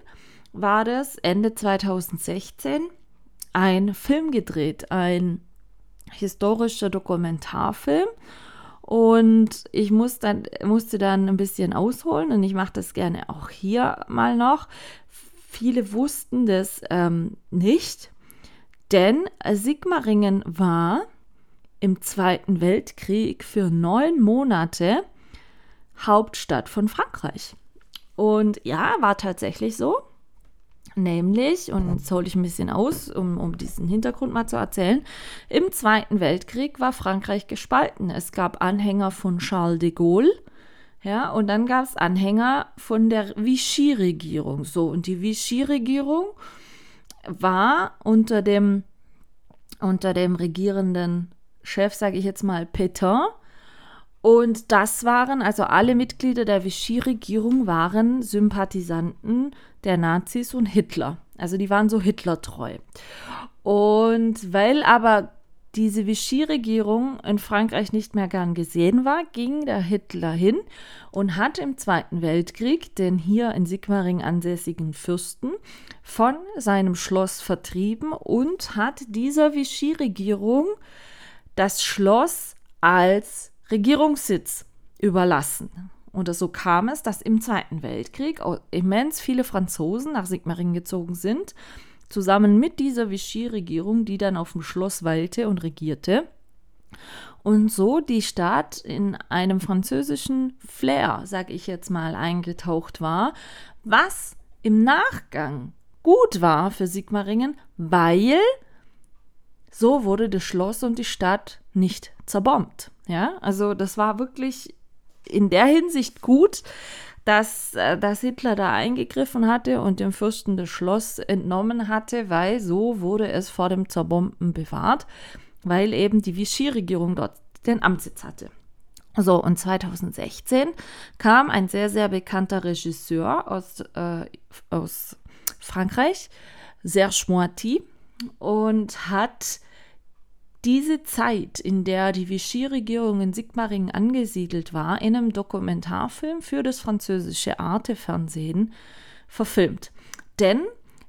war 0.53 0.85
das, 0.85 1.17
Ende 1.19 1.55
2016, 1.55 2.89
ein 3.53 3.95
Film 3.95 4.33
gedreht, 4.33 4.91
ein 4.91 5.41
historischer 6.11 6.91
Dokumentarfilm. 6.91 8.09
Und 8.85 9.65
ich 9.73 9.91
muss 9.91 10.19
dann, 10.19 10.43
musste 10.63 10.99
dann 10.99 11.27
ein 11.31 11.39
bisschen 11.39 11.73
ausholen 11.73 12.33
und 12.33 12.43
ich 12.43 12.53
mache 12.53 12.75
das 12.75 12.93
gerne 12.93 13.31
auch 13.31 13.49
hier 13.49 14.05
mal 14.09 14.37
noch. 14.37 14.69
Viele 15.49 15.95
wussten 15.95 16.45
das 16.45 16.83
ähm, 16.91 17.39
nicht, 17.51 18.13
denn 18.93 19.25
Sigmaringen 19.53 20.43
war 20.47 21.07
im 21.81 22.03
Zweiten 22.03 22.61
Weltkrieg 22.61 23.43
für 23.43 23.71
neun 23.71 24.21
Monate 24.21 25.05
Hauptstadt 25.99 26.69
von 26.69 26.89
Frankreich. 26.89 27.57
Und 28.17 28.61
ja, 28.65 28.97
war 29.01 29.17
tatsächlich 29.17 29.79
so. 29.79 30.03
Nämlich, 30.97 31.73
und 31.73 31.93
jetzt 31.93 32.11
hole 32.13 32.27
ich 32.27 32.37
ein 32.37 32.43
bisschen 32.43 32.71
aus, 32.71 33.11
um, 33.11 33.39
um 33.39 33.59
diesen 33.59 33.89
Hintergrund 33.89 34.33
mal 34.33 34.47
zu 34.47 34.57
erzählen, 34.57 35.03
im 35.49 35.73
Zweiten 35.73 36.21
Weltkrieg 36.21 36.79
war 36.79 36.93
Frankreich 36.93 37.49
gespalten. 37.49 38.11
Es 38.11 38.31
gab 38.31 38.63
Anhänger 38.63 39.11
von 39.11 39.39
Charles 39.39 39.81
de 39.81 39.91
Gaulle, 39.91 40.33
ja, 41.03 41.31
und 41.31 41.49
dann 41.49 41.67
gab 41.67 41.85
es 41.85 41.97
Anhänger 41.97 42.69
von 42.79 43.11
der 43.11 43.35
Vichy-Regierung. 43.37 44.65
So, 44.65 44.89
und 44.89 45.07
die 45.07 45.21
Vichy-Regierung 45.21 46.27
war 47.27 47.97
unter 48.03 48.41
dem, 48.41 48.85
unter 49.81 50.15
dem 50.15 50.37
regierenden 50.37 51.31
Chef, 51.63 51.93
sage 51.93 52.17
ich 52.17 52.25
jetzt 52.25 52.43
mal, 52.43 52.65
Pétain, 52.65 53.27
und 54.25 54.73
das 54.73 55.05
waren, 55.05 55.43
also 55.43 55.65
alle 55.65 55.95
Mitglieder 55.95 56.47
der 56.47 56.65
Vichy-Regierung 56.65 57.67
waren 57.67 58.23
Sympathisanten 58.23 59.55
der 59.85 59.99
Nazis 59.99 60.55
und 60.55 60.65
Hitler. 60.65 61.19
Also 61.37 61.59
die 61.59 61.69
waren 61.69 61.91
so 61.91 62.01
Hitlertreu. 62.01 62.79
Und 63.65 64.51
weil 64.51 64.83
aber 64.83 65.33
diese 65.75 66.07
Vichy-Regierung 66.07 67.21
in 67.21 67.39
Frankreich 67.39 67.93
nicht 67.93 68.15
mehr 68.15 68.27
gern 68.29 68.55
gesehen 68.55 69.05
war, 69.05 69.25
ging 69.35 69.67
der 69.67 69.83
Hitler 69.83 70.33
hin 70.33 70.57
und 71.11 71.37
hat 71.37 71.59
im 71.59 71.77
Zweiten 71.77 72.23
Weltkrieg 72.23 72.97
den 72.97 73.19
hier 73.19 73.53
in 73.53 73.67
Sigmaring 73.67 74.23
ansässigen 74.23 74.95
Fürsten 74.95 75.51
von 76.03 76.37
seinem 76.57 76.95
Schloss 76.95 77.43
vertrieben 77.43 78.15
und 78.15 78.75
hat 78.75 79.03
dieser 79.07 79.53
Vichy-Regierung 79.53 80.67
das 81.57 81.85
Schloss 81.85 82.55
als 82.81 83.51
Regierungssitz 83.71 84.67
überlassen. 85.01 85.91
Und 86.13 86.33
so 86.35 86.49
kam 86.49 86.89
es, 86.89 87.03
dass 87.03 87.23
im 87.23 87.41
Zweiten 87.41 87.83
Weltkrieg 87.83 88.41
immens 88.71 89.21
viele 89.21 89.43
Franzosen 89.43 90.13
nach 90.13 90.27
Sigmaringen 90.27 90.75
gezogen 90.75 91.15
sind, 91.15 91.55
zusammen 92.09 92.61
mit 92.61 92.79
dieser 92.79 93.11
Vichy-Regierung, 93.11 94.05
die 94.05 94.19
dann 94.19 94.37
auf 94.37 94.53
dem 94.53 94.63
Schloss 94.63 95.03
weilte 95.03 95.49
und 95.49 95.63
regierte. 95.65 96.29
Und 97.43 97.71
so 97.71 97.99
die 98.01 98.23
Stadt 98.23 98.79
in 98.79 99.17
einem 99.29 99.61
französischen 99.61 100.57
Flair, 100.65 101.23
sag 101.25 101.51
ich 101.51 101.67
jetzt 101.67 101.91
mal, 101.91 102.15
eingetaucht 102.15 103.01
war, 103.01 103.35
was 103.83 104.37
im 104.63 104.85
Nachgang 104.85 105.73
gut 106.05 106.41
war 106.41 106.71
für 106.71 106.87
Sigmaringen, 106.87 107.59
weil 107.77 108.39
so 109.71 110.05
wurde 110.05 110.29
das 110.29 110.45
Schloss 110.45 110.85
und 110.85 110.99
die 110.99 111.05
Stadt 111.05 111.61
nicht 111.75 112.13
zerbombt. 112.27 112.91
Ja, 113.07 113.37
also 113.41 113.75
das 113.75 113.99
war 113.99 114.19
wirklich 114.19 114.75
in 115.27 115.51
der 115.51 115.67
Hinsicht 115.67 116.21
gut, 116.21 116.63
dass, 117.25 117.75
äh, 117.75 117.99
dass 117.99 118.21
Hitler 118.21 118.55
da 118.55 118.73
eingegriffen 118.73 119.47
hatte 119.47 119.81
und 119.81 120.01
dem 120.01 120.13
Fürsten 120.13 120.57
das 120.57 120.69
Schloss 120.69 121.19
entnommen 121.19 121.89
hatte, 121.89 122.31
weil 122.31 122.61
so 122.61 123.01
wurde 123.01 123.31
es 123.31 123.49
vor 123.49 123.69
dem 123.69 123.89
Zerbomben 123.89 124.53
bewahrt, 124.53 125.07
weil 125.63 125.93
eben 125.95 126.21
die 126.21 126.37
Vichy-Regierung 126.37 127.17
dort 127.17 127.33
den 127.67 127.83
Amtssitz 127.83 128.25
hatte. 128.25 128.51
So, 129.17 129.43
und 129.43 129.59
2016 129.59 130.71
kam 131.19 131.49
ein 131.49 131.69
sehr, 131.69 131.89
sehr 131.89 132.09
bekannter 132.09 132.65
Regisseur 132.65 133.51
aus, 133.51 133.81
äh, 133.95 134.27
aus 134.71 135.17
Frankreich, 135.61 136.31
Serge 136.83 137.25
Moiti, 137.29 137.83
und 138.39 139.11
hat 139.11 139.61
diese 140.65 141.03
Zeit, 141.03 141.61
in 141.61 141.85
der 141.85 142.13
die 142.13 142.29
Vichy-Regierung 142.29 143.21
in 143.21 143.33
Sigmaringen 143.33 143.91
angesiedelt 143.91 144.73
war, 144.73 145.03
in 145.03 145.15
einem 145.15 145.33
Dokumentarfilm 145.33 146.41
für 146.41 146.63
das 146.63 146.81
französische 146.81 147.61
Arte-Fernsehen 147.61 148.73
verfilmt. 149.29 149.93
Denn, 150.41 150.63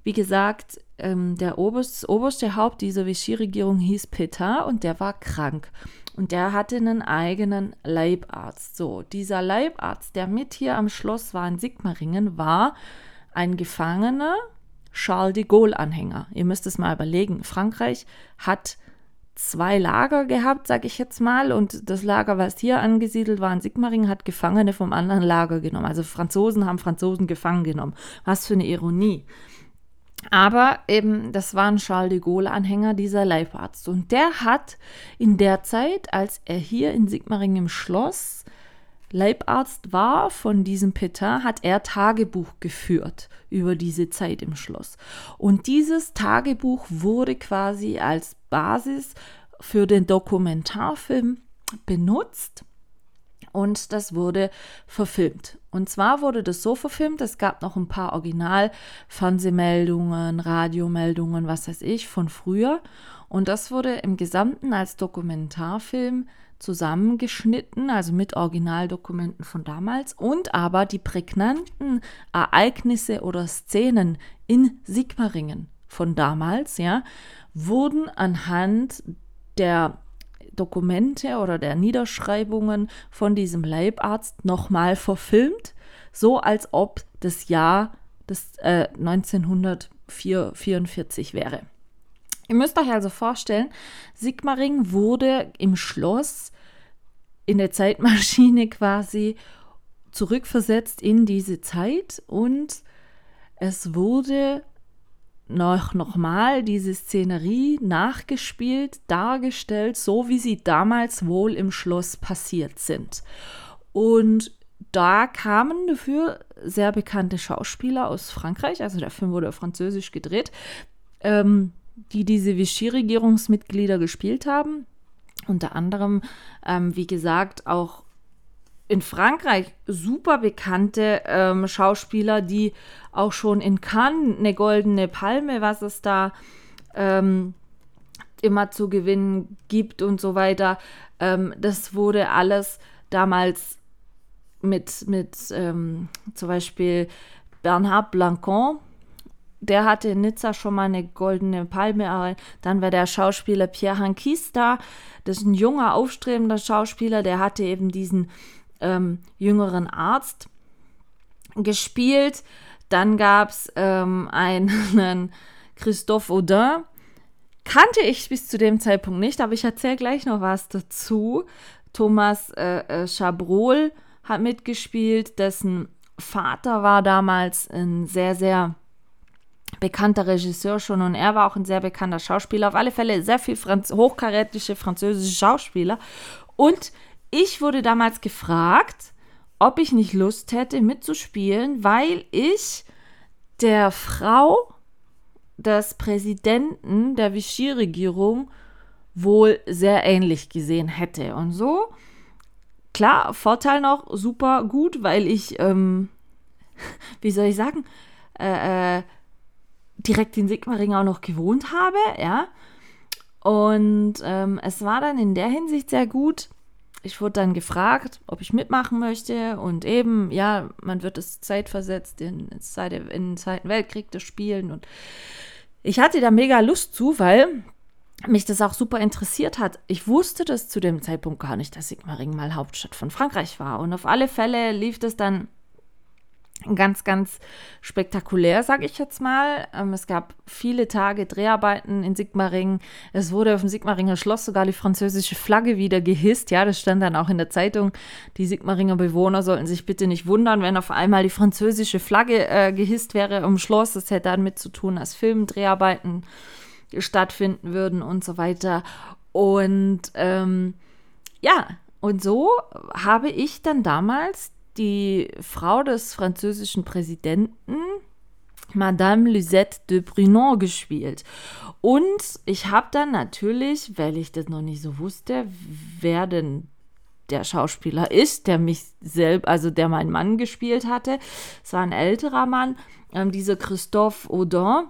wie 0.04 0.14
gesagt, 0.14 0.80
ähm, 0.98 1.38
der 1.38 1.58
Oberst, 1.58 2.08
oberste 2.10 2.56
Haupt 2.56 2.82
dieser 2.82 3.06
Vichy-Regierung 3.06 3.80
hieß 3.80 4.08
Petain 4.08 4.64
und 4.64 4.84
der 4.84 5.00
war 5.00 5.14
krank. 5.14 5.72
Und 6.16 6.32
der 6.32 6.54
hatte 6.54 6.78
einen 6.78 7.02
eigenen 7.02 7.76
Leibarzt. 7.84 8.78
So, 8.78 9.02
dieser 9.02 9.42
Leibarzt, 9.42 10.16
der 10.16 10.28
mit 10.28 10.54
hier 10.54 10.78
am 10.78 10.88
Schloss 10.90 11.34
war 11.34 11.48
in 11.48 11.60
Sigmaringen, 11.60 12.38
war 12.38 12.76
ein 13.34 13.58
Gefangener, 13.58 14.36
Charles 14.94 15.34
de 15.34 15.44
Gaulle-Anhänger. 15.44 16.28
Ihr 16.34 16.46
müsst 16.46 16.68
es 16.68 16.78
mal 16.78 16.94
überlegen. 16.94 17.44
Frankreich 17.44 18.06
hat 18.38 18.78
zwei 19.36 19.78
Lager 19.78 20.26
gehabt, 20.26 20.68
sag 20.68 20.86
ich 20.86 20.98
jetzt 20.98 21.20
mal, 21.20 21.52
und 21.52 21.90
das 21.90 22.04
Lager, 22.04 22.38
was 22.38 22.58
hier 22.58 22.80
angesiedelt 22.80 23.40
war 23.40 23.54
in 23.54 23.62
Sigmaringen, 23.62 24.10
hat 24.10 24.26
Gefangene 24.26 24.74
vom 24.74 24.94
anderen 24.94 25.24
Lager 25.24 25.60
genommen. 25.60 25.86
Also 25.86 26.04
Franzosen 26.04 26.66
haben 26.66 26.80
Franzosen 26.80 27.28
gefangen 27.28 27.64
genommen. 27.64 27.94
Was 28.24 28.48
für 28.48 28.54
eine 28.54 28.66
Ironie. 28.66 29.26
Aber 30.32 30.80
eben, 30.88 31.32
das 31.32 31.54
war 31.54 31.70
ein 31.70 31.78
Charles 31.78 32.10
de 32.10 32.20
Gaulle-Anhänger, 32.20 32.94
dieser 32.94 33.26
Leibarzt. 33.26 33.88
Und 33.88 34.12
der 34.12 34.42
hat 34.42 34.78
in 35.18 35.38
der 35.38 35.64
Zeit, 35.64 36.14
als 36.14 36.42
er 36.46 36.58
hier 36.58 36.94
in 36.94 37.08
Sigmaringen 37.08 37.58
im 37.58 37.70
Schloss 37.70 38.46
Leibarzt 39.12 39.94
war 39.94 40.30
von 40.30 40.64
diesem 40.64 40.94
Petain, 40.94 41.44
hat 41.44 41.60
er 41.64 41.84
Tagebuch 41.84 42.54
geführt 42.60 43.30
über 43.50 43.76
diese 43.76 44.10
Zeit 44.10 44.42
im 44.42 44.56
Schloss. 44.56 44.98
Und 45.38 45.68
dieses 45.68 46.14
Tagebuch 46.14 46.86
wurde 46.90 47.36
quasi 47.36 48.00
als 48.00 48.36
Basis 48.50 49.14
für 49.60 49.88
den 49.88 50.08
Dokumentarfilm 50.08 51.38
benutzt 51.86 52.66
und 53.56 53.92
das 53.94 54.14
wurde 54.14 54.52
verfilmt. 54.86 55.58
Und 55.72 55.88
zwar 55.88 56.22
wurde 56.22 56.44
das 56.44 56.62
so 56.62 56.76
verfilmt, 56.76 57.22
es 57.22 57.38
gab 57.38 57.62
noch 57.62 57.78
ein 57.78 57.88
paar 57.88 58.12
Original-Fernsehmeldungen, 58.12 60.42
Radiomeldungen, 60.42 61.48
was 61.48 61.70
weiß 61.70 61.82
ich, 61.84 62.10
von 62.10 62.28
früher. 62.28 62.82
Und 63.30 63.48
das 63.48 63.72
wurde 63.72 64.00
im 64.00 64.18
Gesamten 64.18 64.74
als 64.74 64.98
Dokumentarfilm 64.98 66.28
zusammengeschnitten, 66.66 67.90
also 67.90 68.12
mit 68.12 68.36
Originaldokumenten 68.36 69.46
von 69.46 69.64
damals 69.64 70.12
und 70.14 70.54
aber 70.56 70.86
die 70.86 71.00
prägnanten 71.00 72.02
Ereignisse 72.34 73.22
oder 73.22 73.48
Szenen 73.48 74.18
in 74.48 74.82
Sigmaringen 74.84 75.70
von 75.88 76.16
damals, 76.16 76.78
ja, 76.78 77.06
wurden 77.54 78.10
anhand 78.10 79.02
der 79.58 80.00
Dokumente 80.54 81.38
oder 81.38 81.58
der 81.60 81.76
Niederschreibungen 81.76 82.90
von 83.12 83.36
diesem 83.36 83.64
Leibarzt 83.64 84.44
nochmal 84.44 84.96
verfilmt, 84.96 85.76
so 86.12 86.40
als 86.40 86.74
ob 86.74 87.02
das 87.20 87.48
Jahr 87.48 87.92
des, 88.28 88.58
äh, 88.58 88.88
1944 88.98 91.36
wäre. 91.36 91.62
Ihr 92.48 92.56
müsst 92.56 92.80
euch 92.80 92.92
also 92.92 93.10
vorstellen, 93.10 93.70
Sigmaring 94.14 94.92
wurde 94.92 95.52
im 95.58 95.76
Schloss 95.76 96.52
in 97.46 97.58
der 97.58 97.72
Zeitmaschine 97.72 98.68
quasi 98.70 99.36
zurückversetzt 100.12 101.02
in 101.02 101.26
diese 101.26 101.62
Zeit 101.62 102.24
und 102.28 102.84
es 103.58 103.94
wurde 103.94 104.64
noch 105.48 105.94
nochmal 105.94 106.64
diese 106.64 106.94
Szenerie 106.94 107.80
nachgespielt, 107.82 109.00
dargestellt, 109.08 109.96
so 109.96 110.28
wie 110.28 110.40
sie 110.40 110.64
damals 110.64 111.26
wohl 111.28 111.54
im 111.54 111.72
Schloss 111.72 112.18
passiert 112.18 112.80
sind. 112.80 113.24
Und 113.92 114.52
da 114.92 115.28
kamen 115.28 115.88
dafür 115.88 116.40
sehr 116.64 116.92
bekannte 116.92 117.38
Schauspieler 117.38 118.08
aus 118.08 118.32
Frankreich, 118.32 118.82
also 118.82 119.00
der 119.00 119.12
Film 119.12 119.32
wurde 119.32 119.50
auf 119.50 119.56
Französisch 119.56 120.12
gedreht, 120.12 120.52
ähm, 121.22 121.74
die 122.12 122.26
diese 122.26 122.58
Vichy-Regierungsmitglieder 122.58 123.98
gespielt 124.00 124.46
haben. 124.46 124.86
Unter 125.48 125.76
anderem, 125.76 126.22
ähm, 126.66 126.96
wie 126.96 127.08
gesagt, 127.08 127.68
auch 127.68 128.04
in 128.88 129.02
Frankreich 129.02 129.74
super 129.88 130.38
bekannte 130.38 131.24
ähm, 131.26 131.68
Schauspieler, 131.68 132.42
die 132.42 132.74
auch 133.12 133.32
schon 133.32 133.62
in 133.62 133.82
Cannes 133.82 134.38
eine 134.38 134.54
goldene 134.54 135.08
Palme, 135.08 135.62
was 135.62 135.82
es 135.82 136.02
da 136.02 136.34
ähm, 136.94 137.56
immer 138.42 138.72
zu 138.72 138.90
gewinnen 138.90 139.58
gibt 139.68 140.02
und 140.02 140.22
so 140.22 140.36
weiter. 140.36 140.78
Ähm, 141.20 141.54
das 141.58 141.96
wurde 141.96 142.30
alles 142.30 142.80
damals 143.10 143.80
mit, 144.62 145.08
mit 145.08 145.36
ähm, 145.52 146.10
zum 146.34 146.48
Beispiel 146.48 147.08
Bernhard 147.64 148.12
Blancon, 148.12 148.78
der 149.66 149.86
hatte 149.86 150.10
in 150.10 150.22
Nizza 150.22 150.54
schon 150.54 150.76
mal 150.76 150.84
eine 150.84 151.04
goldene 151.04 151.66
Palme. 151.66 152.36
Dann 152.62 152.82
war 152.82 152.92
der 152.92 153.06
Schauspieler 153.08 153.68
Pierre 153.68 154.00
Hankis 154.00 154.52
da. 154.52 154.78
Das 155.24 155.38
ist 155.38 155.46
ein 155.46 155.54
junger, 155.54 155.94
aufstrebender 155.94 156.58
Schauspieler. 156.58 157.24
Der 157.24 157.40
hatte 157.40 157.64
eben 157.64 157.90
diesen 157.90 158.30
ähm, 158.82 159.20
jüngeren 159.38 159.88
Arzt 159.88 160.48
gespielt. 161.56 162.44
Dann 162.90 163.18
gab 163.18 163.50
es 163.50 163.72
ähm, 163.76 164.30
einen 164.32 165.32
Christophe 165.76 166.32
Audin. 166.32 166.84
Kannte 167.64 168.02
ich 168.02 168.30
bis 168.30 168.48
zu 168.48 168.58
dem 168.60 168.80
Zeitpunkt 168.80 169.20
nicht, 169.20 169.42
aber 169.42 169.54
ich 169.54 169.64
erzähle 169.64 169.96
gleich 169.96 170.26
noch 170.26 170.40
was 170.40 170.70
dazu. 170.70 171.46
Thomas 171.94 172.52
äh, 172.52 173.04
äh, 173.04 173.08
Chabrol 173.08 173.92
hat 174.24 174.42
mitgespielt, 174.42 175.40
dessen 175.40 175.88
Vater 176.20 176.84
war 176.84 177.02
damals 177.02 177.70
ein 177.70 178.06
sehr, 178.06 178.36
sehr 178.36 178.76
bekannter 179.80 180.28
Regisseur 180.28 180.80
schon 180.80 181.02
und 181.02 181.16
er 181.16 181.36
war 181.36 181.50
auch 181.50 181.56
ein 181.56 181.66
sehr 181.66 181.82
bekannter 181.82 182.20
Schauspieler. 182.20 182.70
Auf 182.70 182.76
alle 182.76 182.92
Fälle 182.92 183.22
sehr 183.24 183.40
viel 183.40 183.56
Franz 183.56 183.92
hochkarätische 183.92 184.76
französische 184.76 185.36
Schauspieler. 185.36 186.00
Und 186.56 186.92
ich 187.32 187.62
wurde 187.62 187.82
damals 187.82 188.22
gefragt, 188.22 189.14
ob 189.60 189.80
ich 189.80 189.92
nicht 189.92 190.14
Lust 190.14 190.52
hätte 190.52 190.82
mitzuspielen, 190.82 191.84
weil 191.84 192.26
ich 192.32 192.86
der 193.62 193.92
Frau 193.92 194.74
des 195.58 195.94
Präsidenten 195.94 197.16
der 197.16 197.34
Vichy-Regierung 197.34 198.52
wohl 199.14 199.60
sehr 199.66 200.04
ähnlich 200.04 200.50
gesehen 200.50 200.90
hätte. 200.90 201.36
Und 201.36 201.52
so, 201.54 201.88
klar, 202.94 203.34
Vorteil 203.34 203.80
noch, 203.80 204.06
super 204.12 204.66
gut, 204.66 205.02
weil 205.02 205.26
ich, 205.28 205.60
ähm, 205.60 206.10
wie 207.22 207.32
soll 207.32 207.46
ich 207.46 207.56
sagen, 207.56 207.86
äh, 208.38 208.98
äh, 208.98 209.04
direkt 209.98 210.38
in 210.38 210.48
Sigmaring 210.48 210.94
auch 210.94 211.04
noch 211.04 211.22
gewohnt 211.22 211.72
habe, 211.72 211.98
ja. 212.22 212.48
Und 213.40 214.16
ähm, 214.24 214.60
es 214.64 214.84
war 214.84 215.02
dann 215.02 215.20
in 215.20 215.36
der 215.36 215.48
Hinsicht 215.48 215.90
sehr 215.90 216.08
gut, 216.08 216.50
ich 217.06 217.22
wurde 217.22 217.34
dann 217.34 217.54
gefragt, 217.54 218.20
ob 218.26 218.42
ich 218.42 218.52
mitmachen 218.52 218.98
möchte 218.98 219.60
und 219.60 219.86
eben, 219.86 220.32
ja, 220.32 220.70
man 220.82 221.04
wird 221.04 221.20
es 221.20 221.40
zeitversetzt 221.40 222.20
in, 222.20 222.50
in 222.50 222.60
den 223.12 223.38
Zweiten 223.38 223.70
Weltkrieg 223.70 224.10
das 224.10 224.24
spielen 224.24 224.72
und 224.72 224.88
ich 225.84 226.00
hatte 226.00 226.20
da 226.20 226.32
mega 226.32 226.62
Lust 226.62 226.96
zu, 226.96 227.20
weil 227.20 227.64
mich 228.26 228.46
das 228.46 228.62
auch 228.62 228.74
super 228.74 229.00
interessiert 229.00 229.60
hat. 229.60 229.78
Ich 229.86 230.08
wusste 230.08 230.46
das 230.46 230.68
zu 230.68 230.80
dem 230.80 231.04
Zeitpunkt 231.04 231.40
gar 231.40 231.56
nicht, 231.56 231.76
dass 231.76 231.90
Sigmaringen 231.90 232.36
mal 232.36 232.56
Hauptstadt 232.56 232.96
von 232.96 233.12
Frankreich 233.12 233.60
war 233.60 233.80
und 233.80 233.94
auf 233.94 234.08
alle 234.08 234.28
Fälle 234.28 234.72
lief 234.72 234.98
das 234.98 235.16
dann 235.16 235.48
ganz, 236.74 237.04
ganz 237.04 237.40
spektakulär, 237.82 238.64
sage 238.64 238.86
ich 238.86 238.98
jetzt 238.98 239.22
mal. 239.22 239.68
Ähm, 239.74 239.94
es 239.94 240.08
gab 240.08 240.34
viele 240.48 240.88
Tage 240.88 241.26
Dreharbeiten 241.26 242.04
in 242.04 242.16
Sigmaringen. 242.16 242.80
Es 243.14 243.32
wurde 243.32 243.54
auf 243.54 243.62
dem 243.62 243.70
Sigmaringer 243.70 244.16
Schloss 244.16 244.46
sogar 244.46 244.66
die 244.66 244.74
französische 244.74 245.36
Flagge 245.36 245.78
wieder 245.78 246.02
gehisst. 246.02 246.52
Ja, 246.52 246.66
das 246.66 246.80
stand 246.80 247.04
dann 247.04 247.16
auch 247.16 247.30
in 247.30 247.38
der 247.38 247.50
Zeitung. 247.50 247.92
Die 248.38 248.46
Sigmaringer 248.46 248.96
Bewohner 248.96 249.44
sollten 249.44 249.68
sich 249.68 249.86
bitte 249.86 250.08
nicht 250.08 250.26
wundern, 250.26 250.62
wenn 250.62 250.78
auf 250.78 250.92
einmal 250.92 251.24
die 251.24 251.30
französische 251.30 252.00
Flagge 252.00 252.48
äh, 252.48 252.72
gehisst 252.72 253.14
wäre 253.14 253.38
im 253.38 253.58
Schloss. 253.58 253.94
Das 253.94 254.10
hätte 254.10 254.30
damit 254.30 254.58
zu 254.58 254.70
tun, 254.70 254.96
dass 254.96 255.14
Filmdreharbeiten 255.14 256.24
stattfinden 256.98 257.74
würden 257.74 258.02
und 258.02 258.24
so 258.24 258.38
weiter. 258.38 258.84
Und 259.32 260.02
ähm, 260.16 260.74
ja, 261.42 261.68
und 262.00 262.24
so 262.24 262.50
habe 262.94 263.30
ich 263.30 263.62
dann 263.62 263.84
damals 263.84 264.52
die 264.78 265.30
Frau 265.40 265.84
des 265.84 266.14
französischen 266.14 266.84
Präsidenten, 266.84 267.78
Madame 268.74 269.30
Lisette 269.30 269.80
de 269.90 270.02
Brunon, 270.02 270.60
gespielt. 270.60 271.24
Und 271.82 272.40
ich 272.46 272.68
habe 272.68 272.88
dann 272.92 273.12
natürlich, 273.12 273.98
weil 273.98 274.18
ich 274.18 274.32
das 274.32 274.50
noch 274.50 274.62
nicht 274.62 274.82
so 274.82 274.98
wusste, 274.98 275.46
wer 276.00 276.28
denn 276.28 276.68
der 277.30 277.44
Schauspieler 277.44 278.12
ist, 278.12 278.48
der 278.48 278.60
mich 278.60 278.84
selbst, 279.02 279.48
also 279.48 279.72
der 279.72 279.90
meinen 279.90 280.12
Mann 280.12 280.38
gespielt 280.38 280.86
hatte. 280.86 281.20
Es 281.64 281.74
war 281.74 281.82
ein 281.82 281.92
älterer 281.92 282.46
Mann. 282.46 282.78
ähm, 283.14 283.32
dieser 283.32 283.56
Christophe 283.56 284.30
Audin, 284.30 284.88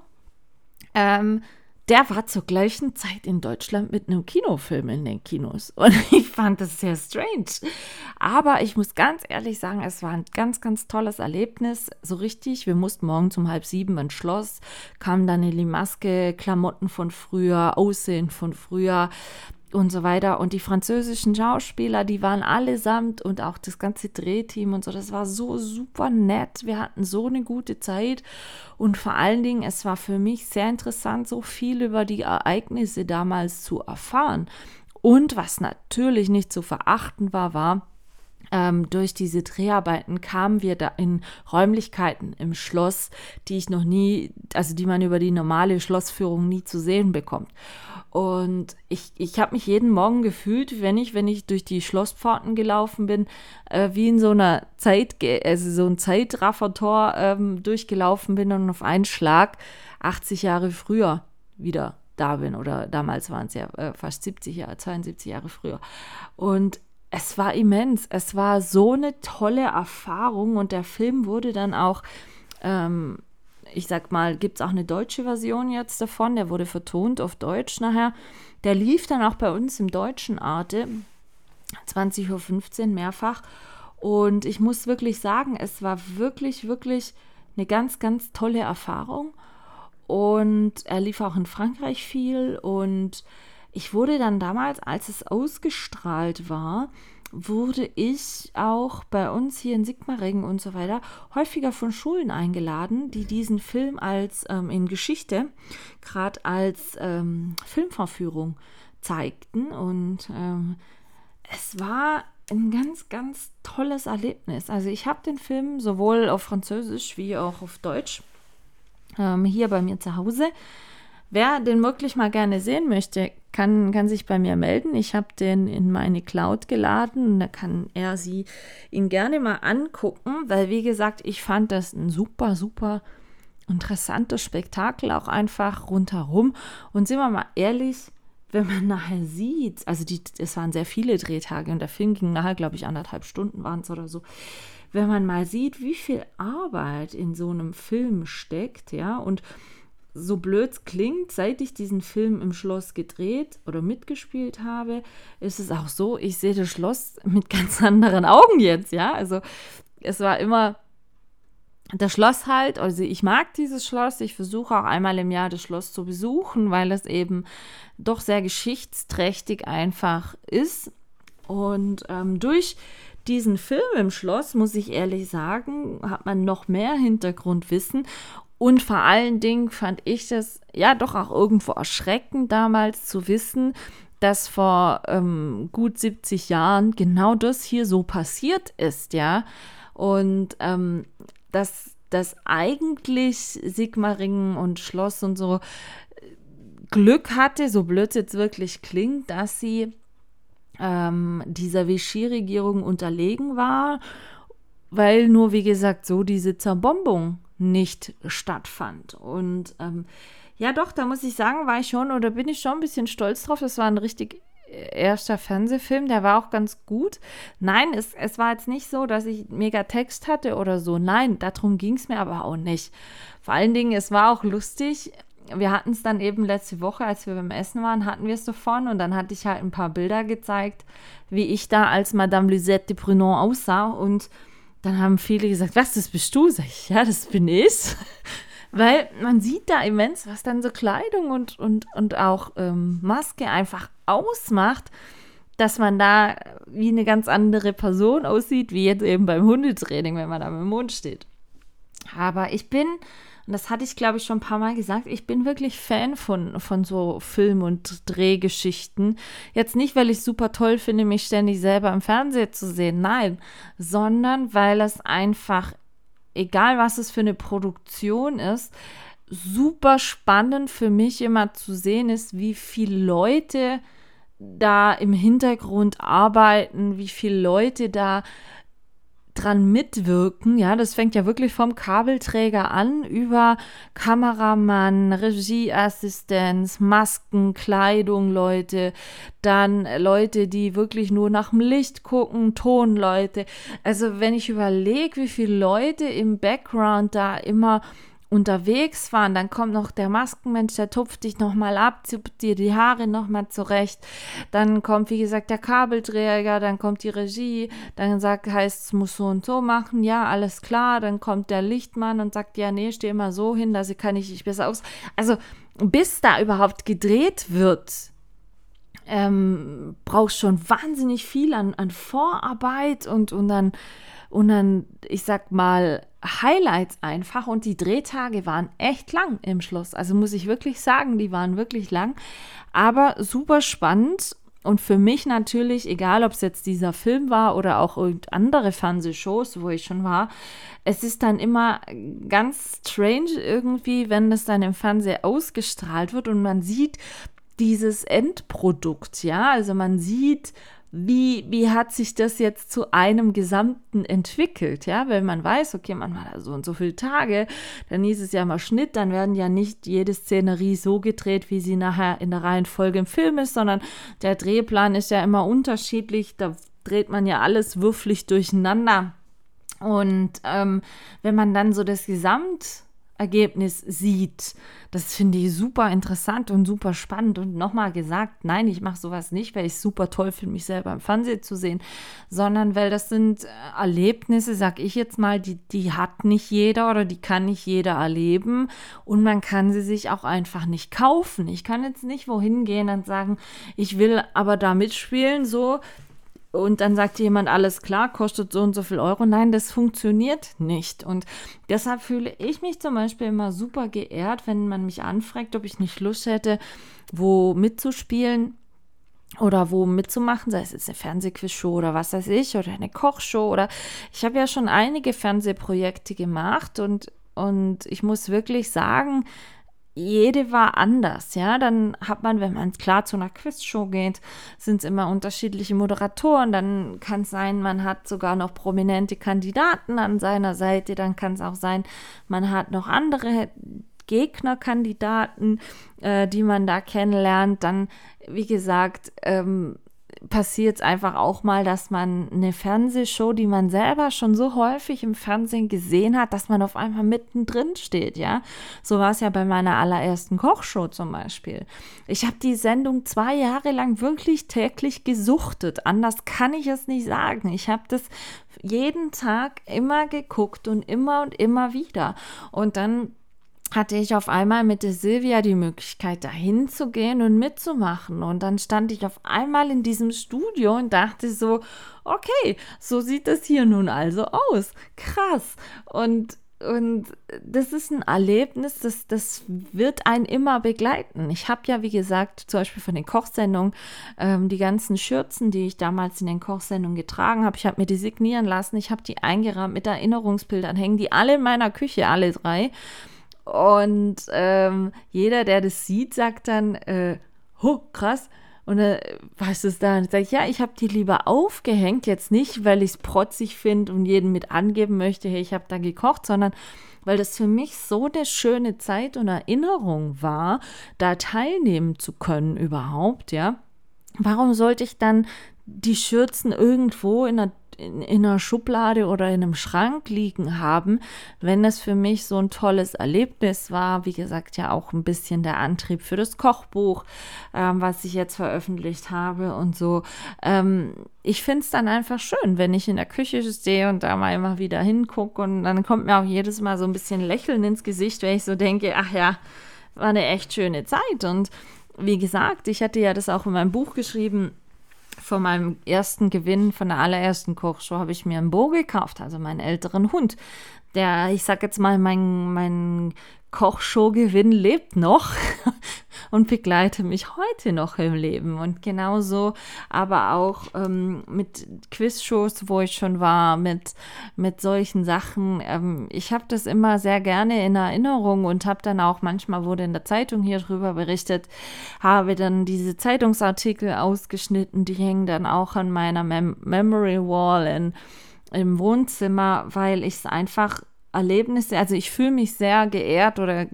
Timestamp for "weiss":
355.43-355.75, 412.13-412.27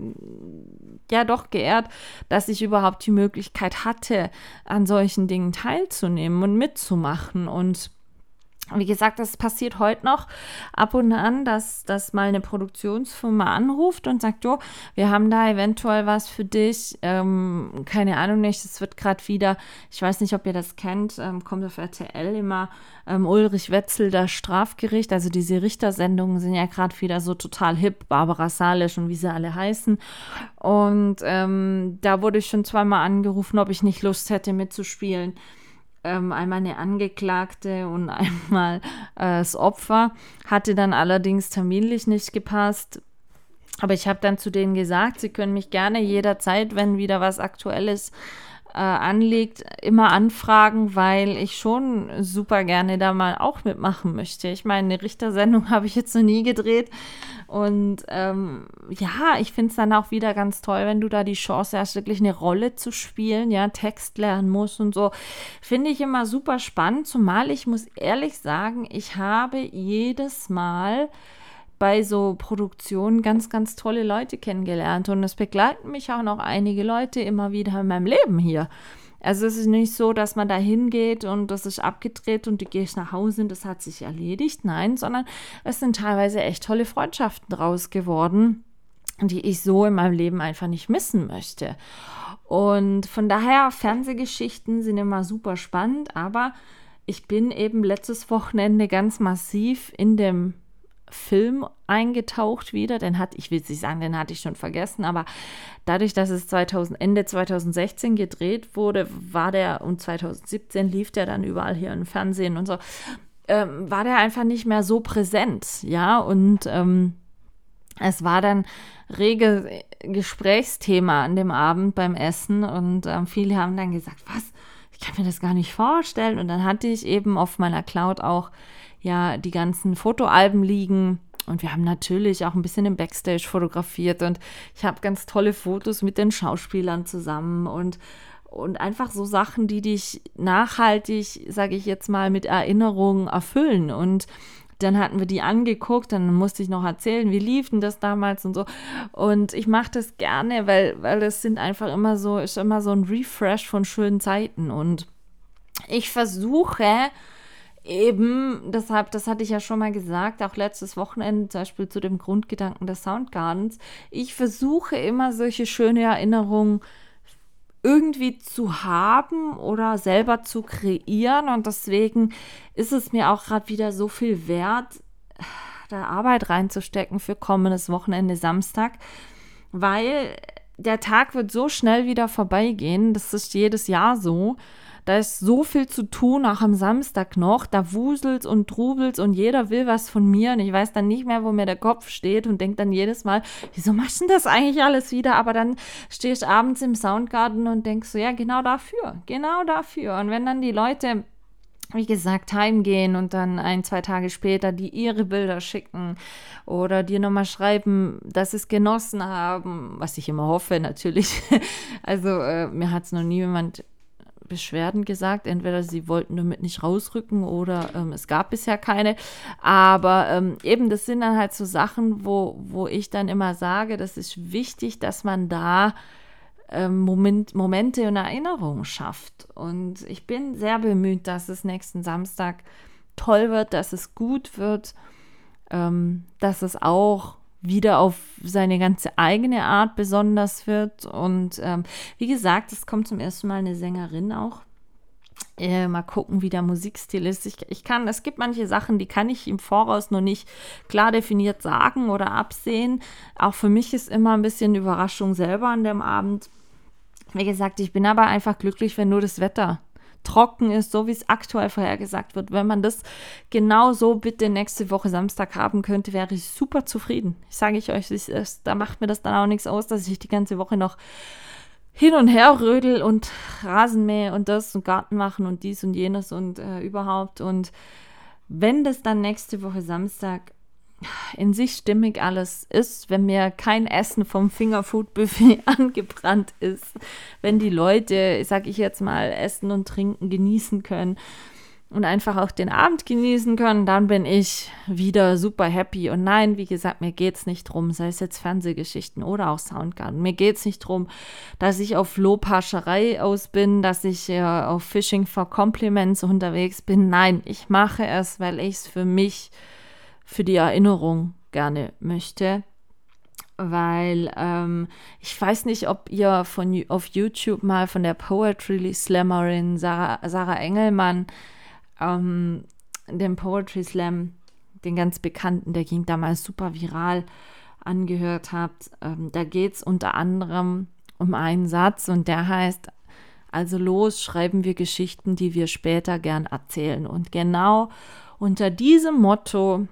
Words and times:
ja 1.12 1.26
doch 1.26 1.50
geehrt, 1.50 1.88
dass 2.30 2.48
ich 2.48 2.62
überhaupt 2.62 3.06
die 3.06 3.12
Möglichkeit 3.12 3.84
hatte, 3.84 4.30
an 4.64 4.86
solchen 4.86 5.28
Dingen 5.28 5.52
teilzunehmen 5.52 6.42
und 6.44 6.58
mitzumachen 6.58 7.48
und 7.48 7.92
Wie 8.76 8.86
gesagt, 8.86 9.20
das 9.20 9.38
passiert 9.38 9.80
heute 9.80 10.06
noch 10.06 10.28
ab 10.74 10.94
und 10.94 11.12
an, 11.12 11.46
dass, 11.46 11.84
dass 11.86 12.14
mal 12.14 12.28
eine 12.28 12.42
Produktionsfirma 12.42 13.46
anruft 13.46 14.08
und 14.08 14.22
sagt, 14.22 14.44
jo, 14.44 14.60
wir 14.96 15.10
haben 15.10 15.30
da 15.30 15.50
eventuell 15.50 16.06
was 16.06 16.28
für 16.28 16.46
dich. 16.46 16.98
Ähm, 17.02 17.84
keine 17.86 18.18
Ahnung 18.18 18.42
nicht, 18.42 18.64
es 18.66 18.82
wird 18.82 18.98
gerade 18.98 19.28
wieder, 19.28 19.58
ich 19.90 20.02
weiß 20.02 20.22
nicht, 20.22 20.34
ob 20.34 20.46
ihr 20.46 20.54
das 20.54 20.76
kennt, 20.76 21.18
ähm, 21.20 21.44
kommt 21.44 21.66
auf 21.66 21.78
RTL 21.78 22.36
immer 22.36 22.70
ähm, 23.08 23.26
Ulrich 23.26 23.72
Wetzel, 23.72 24.12
das 24.12 24.32
Strafgericht. 24.32 25.12
Also 25.14 25.30
diese 25.30 25.62
Richtersendungen 25.62 26.40
sind 26.40 26.54
ja 26.54 26.66
gerade 26.66 27.00
wieder 27.02 27.20
so 27.20 27.34
total 27.34 27.76
hip, 27.76 28.08
Barbara 28.08 28.50
Salisch 28.50 28.98
und 28.98 29.10
wie 29.10 29.16
sie 29.16 29.32
alle 29.32 29.54
heißen. 29.54 29.98
Und 30.58 31.18
ähm, 31.24 32.00
da 32.02 32.22
wurde 32.22 32.40
ich 32.40 32.48
schon 32.48 32.64
zweimal 32.64 33.06
angerufen, 33.06 33.60
ob 33.60 33.70
ich 33.70 33.84
nicht 33.84 34.02
Lust 34.02 34.30
hätte 34.30 34.54
mitzuspielen 34.54 35.36
ähm, 36.04 36.32
einmal 36.32 36.58
eine 36.58 36.78
Angeklagte 36.78 37.88
und 37.88 38.10
einmal 38.50 38.78
äh, 39.16 39.40
das 39.40 39.56
Opfer. 39.56 40.12
Hatte 40.46 40.76
dann 40.76 40.94
allerdings 40.94 41.50
terminlich 41.50 42.08
nicht 42.08 42.34
gepasst. 42.34 43.02
Aber 43.80 43.94
ich 43.94 44.08
habe 44.08 44.20
dann 44.22 44.38
zu 44.38 44.52
denen 44.52 44.76
gesagt, 44.76 45.20
sie 45.20 45.30
können 45.30 45.54
mich 45.54 45.72
gerne 45.72 46.02
jederzeit, 46.02 46.76
wenn 46.76 46.98
wieder 46.98 47.20
was 47.20 47.40
Aktuelles 47.40 48.12
äh, 48.74 48.80
anliegt, 48.80 49.64
immer 49.82 50.12
anfragen, 50.12 50.96
weil 50.96 51.38
ich 51.38 51.58
schon 51.58 52.10
super 52.24 52.64
gerne 52.64 52.98
da 52.98 53.14
mal 53.14 53.38
auch 53.38 53.64
mitmachen 53.64 54.16
möchte. 54.16 54.48
Ich 54.48 54.66
meine, 54.66 54.94
eine 54.94 55.02
Richtersendung 55.02 55.70
habe 55.70 55.86
ich 55.86 55.96
jetzt 55.96 56.16
noch 56.16 56.22
nie 56.22 56.44
gedreht. 56.44 56.90
Und 57.48 58.06
ähm, 58.08 58.68
ja, 58.90 59.38
ich 59.40 59.52
finde 59.52 59.72
es 59.72 59.76
dann 59.76 59.92
auch 59.92 60.10
wieder 60.10 60.34
ganz 60.34 60.62
toll, 60.62 60.86
wenn 60.86 61.02
du 61.02 61.10
da 61.10 61.26
die 61.26 61.34
Chance 61.34 61.78
hast, 61.78 61.96
wirklich 61.96 62.20
eine 62.20 62.34
Rolle 62.34 62.76
zu 62.76 62.92
spielen, 62.92 63.52
ja, 63.52 63.68
Text 63.68 64.18
lernen 64.18 64.50
musst 64.50 64.80
und 64.80 64.94
so. 64.94 65.12
Finde 65.62 65.90
ich 65.90 66.00
immer 66.00 66.26
super 66.26 66.60
spannend, 66.60 67.08
zumal 67.08 67.52
ich 67.52 67.68
muss 67.68 67.88
ehrlich 67.96 68.38
sagen, 68.38 68.88
ich 68.90 69.18
habe 69.18 69.58
jedes 69.58 70.50
Mal 70.50 71.10
bei 71.82 72.04
so 72.04 72.36
Produktionen 72.38 73.24
ganz, 73.24 73.50
ganz 73.50 73.76
tolle 73.76 74.04
Leute 74.04 74.38
kennengelernt 74.38 75.10
und 75.10 75.24
es 75.24 75.34
begleiten 75.34 75.90
mich 75.90 76.12
auch 76.12 76.22
noch 76.22 76.38
einige 76.38 76.84
Leute 76.84 77.22
immer 77.22 77.52
wieder 77.54 77.82
in 77.82 77.88
meinem 77.88 78.06
Leben 78.06 78.38
hier. 78.38 78.70
Also 79.20 79.48
es 79.48 79.58
ist 79.58 79.66
nicht 79.66 79.92
so, 79.92 80.14
dass 80.14 80.36
man 80.36 80.48
da 80.48 80.58
hingeht 80.58 81.26
und 81.26 81.48
das 81.50 81.66
ist 81.66 81.80
abgedreht 81.80 82.48
und 82.48 82.62
du 82.62 82.66
gehst 82.66 82.98
nach 82.98 83.12
Hause 83.12 83.42
und 83.42 83.50
das 83.50 83.66
hat 83.66 83.82
sich 83.82 84.04
erledigt. 84.04 84.64
Nein, 84.64 84.96
sondern 84.96 85.26
es 85.64 85.80
sind 85.80 85.96
teilweise 85.96 86.40
echt 86.44 86.62
tolle 86.62 86.86
Freundschaften 86.86 87.50
draus 87.50 87.90
geworden, 87.90 88.64
die 89.20 89.42
ich 89.42 89.64
so 89.64 89.84
in 89.86 89.96
meinem 89.96 90.14
Leben 90.14 90.40
einfach 90.40 90.68
nicht 90.68 90.88
missen 90.88 91.26
möchte. 91.26 91.76
Und 92.44 93.08
von 93.08 93.28
daher, 93.28 93.72
Fernsehgeschichten 93.72 94.84
sind 94.84 95.00
immer 95.00 95.24
super 95.24 95.58
spannend, 95.58 96.16
aber 96.16 96.54
ich 97.08 97.28
bin 97.28 97.50
eben 97.50 97.84
letztes 97.84 98.30
Wochenende 98.30 98.88
ganz 98.88 99.20
massiv 99.20 99.92
in 99.98 100.16
dem 100.16 100.54
Film 101.12 101.66
eingetaucht 101.88 102.74
wieder. 102.74 103.00
Den 103.00 103.18
hatte 103.18 103.38
ich 103.38 103.52
will 103.52 103.62
nicht 103.68 103.80
sagen, 103.80 104.02
den 104.02 104.18
hatte 104.18 104.34
ich 104.34 104.40
schon 104.40 104.56
vergessen, 104.56 105.06
aber 105.06 105.26
dadurch, 105.86 106.14
dass 106.14 106.30
es 106.30 106.48
2000, 106.48 107.00
Ende 107.00 107.26
2016 107.26 108.16
gedreht 108.16 108.76
wurde, 108.76 109.08
war 109.10 109.52
der 109.52 109.82
und 109.82 110.02
2017 110.02 110.90
lief 110.90 111.12
der 111.12 111.26
dann 111.26 111.44
überall 111.44 111.76
hier 111.76 111.94
im 111.94 112.06
Fernsehen 112.06 112.58
und 112.58 112.66
so, 112.66 112.78
ähm, 113.48 113.90
war 113.90 114.04
der 114.04 114.18
einfach 114.18 114.44
nicht 114.44 114.66
mehr 114.66 114.84
so 114.84 115.00
präsent, 115.00 115.84
ja 115.84 116.20
und 116.20 116.66
ähm, 116.68 117.16
es 118.00 118.24
war 118.24 118.42
dann 118.42 118.66
rege 119.18 119.84
Gesprächsthema 120.00 121.24
an 121.24 121.36
dem 121.36 121.52
Abend 121.52 121.96
beim 121.96 122.16
Essen 122.16 122.64
und 122.64 123.06
ähm, 123.06 123.28
viele 123.28 123.56
haben 123.56 123.78
dann 123.78 123.92
gesagt, 123.92 124.24
was? 124.26 124.52
Ich 124.92 125.00
kann 125.00 125.16
mir 125.18 125.26
das 125.26 125.40
gar 125.40 125.54
nicht 125.54 125.74
vorstellen. 125.74 126.40
Und 126.40 126.48
dann 126.48 126.64
hatte 126.64 126.88
ich 126.88 127.06
eben 127.06 127.38
auf 127.38 127.60
meiner 127.60 127.84
Cloud 127.84 128.22
auch 128.22 128.52
ja 129.02 129.38
die 129.38 129.52
ganzen 129.52 129.96
Fotoalben 129.96 130.64
liegen. 130.64 131.20
Und 131.48 131.62
wir 131.64 131.74
haben 131.74 131.84
natürlich 131.84 132.46
auch 132.46 132.54
ein 132.54 132.62
bisschen 132.62 132.86
im 132.86 132.96
Backstage 132.96 133.48
fotografiert 133.48 134.22
und 134.22 134.40
ich 134.76 134.86
habe 134.86 135.02
ganz 135.02 135.26
tolle 135.26 135.54
Fotos 135.54 136.04
mit 136.04 136.18
den 136.18 136.32
Schauspielern 136.32 137.06
zusammen 137.06 137.66
und, 137.66 137.98
und 138.44 138.80
einfach 138.80 139.10
so 139.10 139.26
Sachen, 139.26 139.68
die 139.68 139.82
dich 139.82 140.22
nachhaltig, 140.36 141.48
sage 141.50 141.76
ich 141.76 141.86
jetzt 141.86 142.10
mal, 142.10 142.30
mit 142.30 142.46
Erinnerungen 142.46 143.28
erfüllen. 143.28 143.90
Und 143.90 144.28
dann 144.84 144.98
hatten 144.98 145.20
wir 145.20 145.26
die 145.26 145.42
angeguckt, 145.42 146.12
dann 146.12 146.34
musste 146.34 146.64
ich 146.64 146.70
noch 146.70 146.84
erzählen, 146.84 147.32
wie 147.32 147.40
lief 147.40 147.70
denn 147.70 147.82
das 147.82 148.00
damals 148.00 148.46
und 148.46 148.54
so. 148.54 148.66
Und 149.12 149.54
ich 149.54 149.68
mache 149.68 149.92
das 149.92 150.18
gerne, 150.18 150.68
weil, 150.68 151.02
weil 151.02 151.20
das 151.20 151.42
sind 151.42 151.58
einfach 151.58 151.92
immer 151.92 152.18
so, 152.18 152.38
ist 152.38 152.58
immer 152.58 152.82
so 152.82 152.92
ein 152.92 153.04
Refresh 153.04 153.68
von 153.68 153.84
schönen 153.84 154.20
Zeiten. 154.20 154.72
Und 154.72 155.08
ich 155.88 156.12
versuche, 156.12 157.10
eben, 157.84 158.72
deshalb, 158.72 159.12
das 159.12 159.28
hatte 159.28 159.44
ich 159.44 159.50
ja 159.50 159.60
schon 159.60 159.80
mal 159.80 159.92
gesagt, 159.92 160.44
auch 160.44 160.56
letztes 160.56 160.98
Wochenende 160.98 161.50
zum 161.50 161.62
Beispiel 161.62 161.90
zu 161.90 162.00
dem 162.00 162.18
Grundgedanken 162.18 162.88
des 162.88 163.04
Soundgardens. 163.04 163.78
Ich 164.10 164.36
versuche 164.36 164.96
immer 164.98 165.34
solche 165.34 165.66
schöne 165.66 166.04
Erinnerungen 166.04 166.82
irgendwie 167.84 168.38
zu 168.38 168.84
haben 168.84 169.58
oder 169.58 169.98
selber 169.98 170.44
zu 170.44 170.62
kreieren 170.62 171.50
und 171.50 171.66
deswegen 171.66 172.32
ist 172.76 172.92
es 172.92 173.12
mir 173.12 173.32
auch 173.32 173.46
gerade 173.46 173.70
wieder 173.70 173.92
so 173.92 174.08
viel 174.08 174.48
wert, 174.48 175.04
da 175.90 176.04
Arbeit 176.04 176.50
reinzustecken 176.50 177.20
für 177.20 177.36
kommendes 177.36 177.90
Wochenende 177.90 178.36
Samstag, 178.36 178.94
weil 179.72 180.36
der 180.78 181.00
Tag 181.00 181.34
wird 181.34 181.52
so 181.52 181.70
schnell 181.70 182.06
wieder 182.06 182.28
vorbeigehen, 182.28 183.14
das 183.14 183.34
ist 183.34 183.54
jedes 183.54 183.88
Jahr 183.88 184.16
so. 184.18 184.58
Da 185.06 185.18
ist 185.18 185.40
so 185.40 185.64
viel 185.64 185.88
zu 185.88 186.04
tun, 186.04 186.46
auch 186.46 186.62
am 186.62 186.76
Samstag 186.76 187.38
noch. 187.38 187.66
Da 187.66 187.94
wuselt 187.94 188.46
und 188.46 188.68
trubelt 188.68 189.20
und 189.20 189.34
jeder 189.34 189.70
will 189.70 189.88
was 189.88 190.10
von 190.10 190.26
mir 190.26 190.54
und 190.54 190.60
ich 190.60 190.72
weiß 190.72 190.94
dann 190.94 191.08
nicht 191.08 191.26
mehr, 191.26 191.44
wo 191.44 191.52
mir 191.52 191.66
der 191.66 191.76
Kopf 191.76 192.10
steht 192.10 192.48
und 192.48 192.62
denke 192.62 192.78
dann 192.78 192.92
jedes 192.92 193.24
Mal, 193.24 193.42
wieso 193.74 193.94
machst 193.94 194.22
du 194.22 194.28
das 194.28 194.48
eigentlich 194.48 194.84
alles 194.84 195.12
wieder? 195.12 195.36
Aber 195.36 195.54
dann 195.54 195.76
stehe 196.10 196.34
ich 196.34 196.48
abends 196.48 196.82
im 196.82 196.96
Soundgarten 196.96 197.68
und 197.68 197.86
denke 197.86 198.06
so, 198.06 198.18
ja, 198.18 198.32
genau 198.32 198.62
dafür, 198.62 199.18
genau 199.26 199.64
dafür. 199.64 200.20
Und 200.20 200.30
wenn 200.30 200.46
dann 200.46 200.62
die 200.62 200.72
Leute 200.72 201.24
wie 201.94 202.06
gesagt, 202.06 202.54
heimgehen 202.54 203.16
und 203.16 203.34
dann 203.34 203.60
ein, 203.60 203.84
zwei 203.84 204.02
Tage 204.02 204.30
später 204.30 204.72
die 204.72 204.90
ihre 204.90 205.26
Bilder 205.26 205.60
schicken 205.62 206.16
oder 206.66 207.04
dir 207.04 207.20
nochmal 207.20 207.46
schreiben, 207.46 208.20
dass 208.24 208.52
sie 208.52 208.58
es 208.58 208.68
genossen 208.68 209.24
haben, 209.24 209.96
was 209.98 210.18
ich 210.18 210.30
immer 210.30 210.48
hoffe, 210.48 210.80
natürlich. 210.80 211.42
Also 212.04 212.30
äh, 212.30 212.68
mir 212.68 212.92
hat 212.92 213.04
es 213.04 213.12
noch 213.12 213.24
nie 213.24 213.38
jemand 213.38 213.84
Beschwerden 214.52 215.06
gesagt. 215.06 215.48
Entweder 215.48 215.82
sie 215.82 216.08
wollten 216.08 216.36
damit 216.36 216.62
nicht 216.62 216.84
rausrücken 216.84 217.44
oder 217.44 217.90
ähm, 217.96 218.12
es 218.12 218.28
gab 218.28 218.50
bisher 218.50 218.78
keine. 218.78 219.16
Aber 219.62 220.28
ähm, 220.30 220.58
eben, 220.62 220.90
das 220.90 221.06
sind 221.06 221.22
dann 221.22 221.38
halt 221.38 221.54
so 221.54 221.66
Sachen, 221.66 222.26
wo, 222.26 222.58
wo 222.60 222.88
ich 222.88 223.10
dann 223.10 223.30
immer 223.30 223.56
sage, 223.56 223.96
das 223.96 224.18
ist 224.18 224.52
wichtig, 224.52 225.00
dass 225.00 225.24
man 225.24 225.48
da 225.48 225.96
ähm, 226.70 227.00
Moment, 227.00 227.56
Momente 227.56 228.08
und 228.08 228.18
Erinnerungen 228.18 228.86
schafft. 228.86 229.48
Und 229.56 230.02
ich 230.10 230.28
bin 230.28 230.56
sehr 230.56 230.80
bemüht, 230.80 231.28
dass 231.28 231.50
es 231.50 231.64
nächsten 231.64 232.04
Samstag 232.04 232.64
toll 233.16 233.50
wird, 233.50 233.74
dass 233.74 233.94
es 233.94 234.16
gut 234.16 234.58
wird, 234.58 234.94
ähm, 235.70 236.26
dass 236.40 236.62
es 236.62 236.82
auch 236.82 237.38
wieder 237.62 238.00
auf 238.00 238.18
seine 238.44 238.80
ganze 238.80 239.18
eigene 239.18 239.64
Art 239.64 239.96
besonders 239.96 240.68
wird. 240.68 241.06
Und 241.06 241.60
ähm, 241.64 241.84
wie 242.18 242.28
gesagt, 242.28 242.72
es 242.72 242.86
kommt 242.86 243.08
zum 243.08 243.20
ersten 243.20 243.48
Mal 243.48 243.60
eine 243.60 243.76
Sängerin 243.76 244.32
auch. 244.32 244.62
Äh, 245.58 245.88
mal 245.88 246.02
gucken, 246.02 246.42
wie 246.42 246.50
der 246.50 246.62
Musikstil 246.62 247.26
ist. 247.26 247.46
Ich, 247.46 247.58
ich 247.70 247.84
kann, 247.84 248.08
es 248.08 248.24
gibt 248.24 248.38
manche 248.38 248.68
Sachen, 248.68 248.98
die 248.98 249.06
kann 249.06 249.30
ich 249.30 249.48
im 249.48 249.60
Voraus 249.60 250.12
noch 250.12 250.22
nicht 250.22 250.48
klar 250.88 251.12
definiert 251.12 251.62
sagen 251.62 252.10
oder 252.10 252.32
absehen. 252.32 253.02
Auch 253.36 253.54
für 253.54 253.70
mich 253.70 253.94
ist 253.94 254.10
immer 254.10 254.34
ein 254.34 254.42
bisschen 254.42 254.76
Überraschung 254.76 255.34
selber 255.36 255.70
an 255.70 255.84
dem 255.84 256.02
Abend. 256.02 256.50
Wie 257.34 257.46
gesagt, 257.46 257.80
ich 257.80 257.94
bin 257.94 258.06
aber 258.06 258.24
einfach 258.24 258.58
glücklich, 258.58 258.98
wenn 258.98 259.10
nur 259.10 259.22
das 259.22 259.40
Wetter 259.40 259.82
trocken 260.24 260.72
ist, 260.72 260.92
so 260.92 261.08
wie 261.08 261.12
es 261.12 261.28
aktuell 261.30 261.70
vorhergesagt 261.70 262.36
wird. 262.36 262.52
Wenn 262.52 262.68
man 262.68 262.82
das 262.82 263.04
genau 263.50 263.94
so 263.94 264.16
bitte 264.16 264.50
nächste 264.50 264.90
Woche 264.90 265.10
Samstag 265.10 265.56
haben 265.56 265.82
könnte, 265.82 266.14
wäre 266.14 266.34
ich 266.34 266.46
super 266.46 266.86
zufrieden. 266.86 267.36
Ich 267.50 267.58
sage 267.58 267.78
ich 267.78 267.92
euch, 267.92 268.12
ich, 268.12 268.32
da 268.64 268.76
macht 268.76 269.02
mir 269.02 269.08
das 269.08 269.22
dann 269.22 269.36
auch 269.36 269.48
nichts 269.48 269.68
aus, 269.68 269.88
dass 269.88 270.08
ich 270.08 270.20
die 270.20 270.28
ganze 270.28 270.58
Woche 270.58 270.78
noch 270.78 270.98
hin 271.94 272.14
und 272.14 272.28
her 272.28 272.60
rödel 272.60 273.02
und 273.02 273.30
Rasenmähe 273.64 274.34
und 274.34 274.48
das 274.50 274.76
und 274.76 274.86
Garten 274.86 275.18
machen 275.18 275.46
und 275.46 275.64
dies 275.64 275.84
und 275.84 275.94
jenes 275.94 276.32
und 276.32 276.60
äh, 276.60 276.80
überhaupt. 276.80 277.42
Und 277.42 277.72
wenn 278.48 278.84
das 278.84 279.02
dann 279.02 279.22
nächste 279.22 279.62
Woche 279.62 279.82
Samstag 279.82 280.54
in 281.38 281.54
sich 281.54 281.74
stimmig 281.74 282.22
alles 282.22 282.66
ist, 282.70 283.10
wenn 283.10 283.26
mir 283.26 283.52
kein 283.52 283.88
Essen 283.88 284.26
vom 284.26 284.50
Fingerfood-Buffet 284.50 285.62
angebrannt 285.66 286.54
ist, 286.60 286.94
wenn 287.42 287.60
die 287.60 287.70
Leute, 287.70 288.44
sag 288.46 288.68
ich 288.68 288.78
jetzt 288.78 289.02
mal, 289.02 289.32
essen 289.32 289.72
und 289.72 289.88
trinken, 289.88 290.30
genießen 290.30 290.84
können 290.84 291.18
und 291.92 292.06
einfach 292.06 292.38
auch 292.38 292.52
den 292.52 292.70
Abend 292.70 293.06
genießen 293.06 293.58
können, 293.58 293.86
dann 293.86 294.08
bin 294.08 294.26
ich 294.26 294.72
wieder 294.88 295.38
super 295.38 295.66
happy. 295.66 296.10
Und 296.10 296.24
nein, 296.24 296.56
wie 296.56 296.66
gesagt, 296.66 297.02
mir 297.02 297.12
geht 297.12 297.36
es 297.36 297.46
nicht 297.46 297.66
drum, 297.66 297.92
sei 297.92 298.08
es 298.08 298.22
jetzt 298.22 298.38
Fernsehgeschichten 298.38 299.24
oder 299.24 299.50
auch 299.50 299.60
Soundgarden. 299.60 300.22
Mir 300.22 300.32
geht 300.32 300.56
es 300.56 300.66
nicht 300.66 300.80
drum, 300.80 301.10
dass 301.60 301.80
ich 301.80 301.98
auf 301.98 302.16
Lobhascherei 302.16 303.22
aus 303.22 303.50
bin, 303.50 303.82
dass 303.82 304.06
ich 304.06 304.30
äh, 304.30 304.42
auf 304.42 304.84
Fishing 304.84 305.26
for 305.26 305.50
Compliments 305.50 306.24
unterwegs 306.24 306.82
bin. 306.82 307.10
Nein, 307.10 307.42
ich 307.44 307.68
mache 307.68 308.06
es, 308.06 308.40
weil 308.40 308.62
ich 308.62 308.76
es 308.76 308.88
für 308.88 309.04
mich, 309.04 309.52
für 310.26 310.44
die 310.44 310.56
Erinnerung 310.56 311.34
gerne 311.52 311.94
möchte 312.00 312.64
weil 313.70 314.32
ähm, 314.36 314.88
ich 315.20 315.40
weiß 315.40 315.66
nicht, 315.66 315.88
ob 315.88 316.10
ihr 316.10 316.46
von, 316.46 316.84
auf 316.88 317.06
YouTube 317.08 317.64
mal 317.64 317.88
von 317.88 318.04
der 318.04 318.14
Poetry 318.14 318.94
Slammerin 318.94 319.78
Sarah, 319.78 320.18
Sarah 320.28 320.56
Engelmann 320.56 321.28
ähm, 322.00 322.64
den 323.08 323.36
Poetry 323.36 323.84
Slam, 323.84 324.34
den 324.84 324.96
ganz 324.96 325.20
bekannten, 325.20 325.74
der 325.74 325.84
ging 325.84 326.06
damals 326.06 326.44
super 326.44 326.74
viral, 326.74 327.24
angehört 327.84 328.52
habt. 328.52 328.92
Ähm, 329.02 329.32
da 329.32 329.44
geht 329.44 329.76
es 329.76 329.84
unter 329.84 330.16
anderem 330.16 330.88
um 331.18 331.34
einen 331.34 331.68
Satz 331.68 332.10
und 332.10 332.28
der 332.28 332.48
heißt, 332.48 332.88
also 333.52 333.78
los 333.78 334.24
schreiben 334.24 334.64
wir 334.64 334.74
Geschichten, 334.74 335.36
die 335.36 335.54
wir 335.54 335.68
später 335.68 336.20
gern 336.20 336.46
erzählen. 336.46 337.06
Und 337.06 337.32
genau 337.32 337.90
unter 338.40 338.70
diesem 338.70 339.20
Motto 339.20 339.88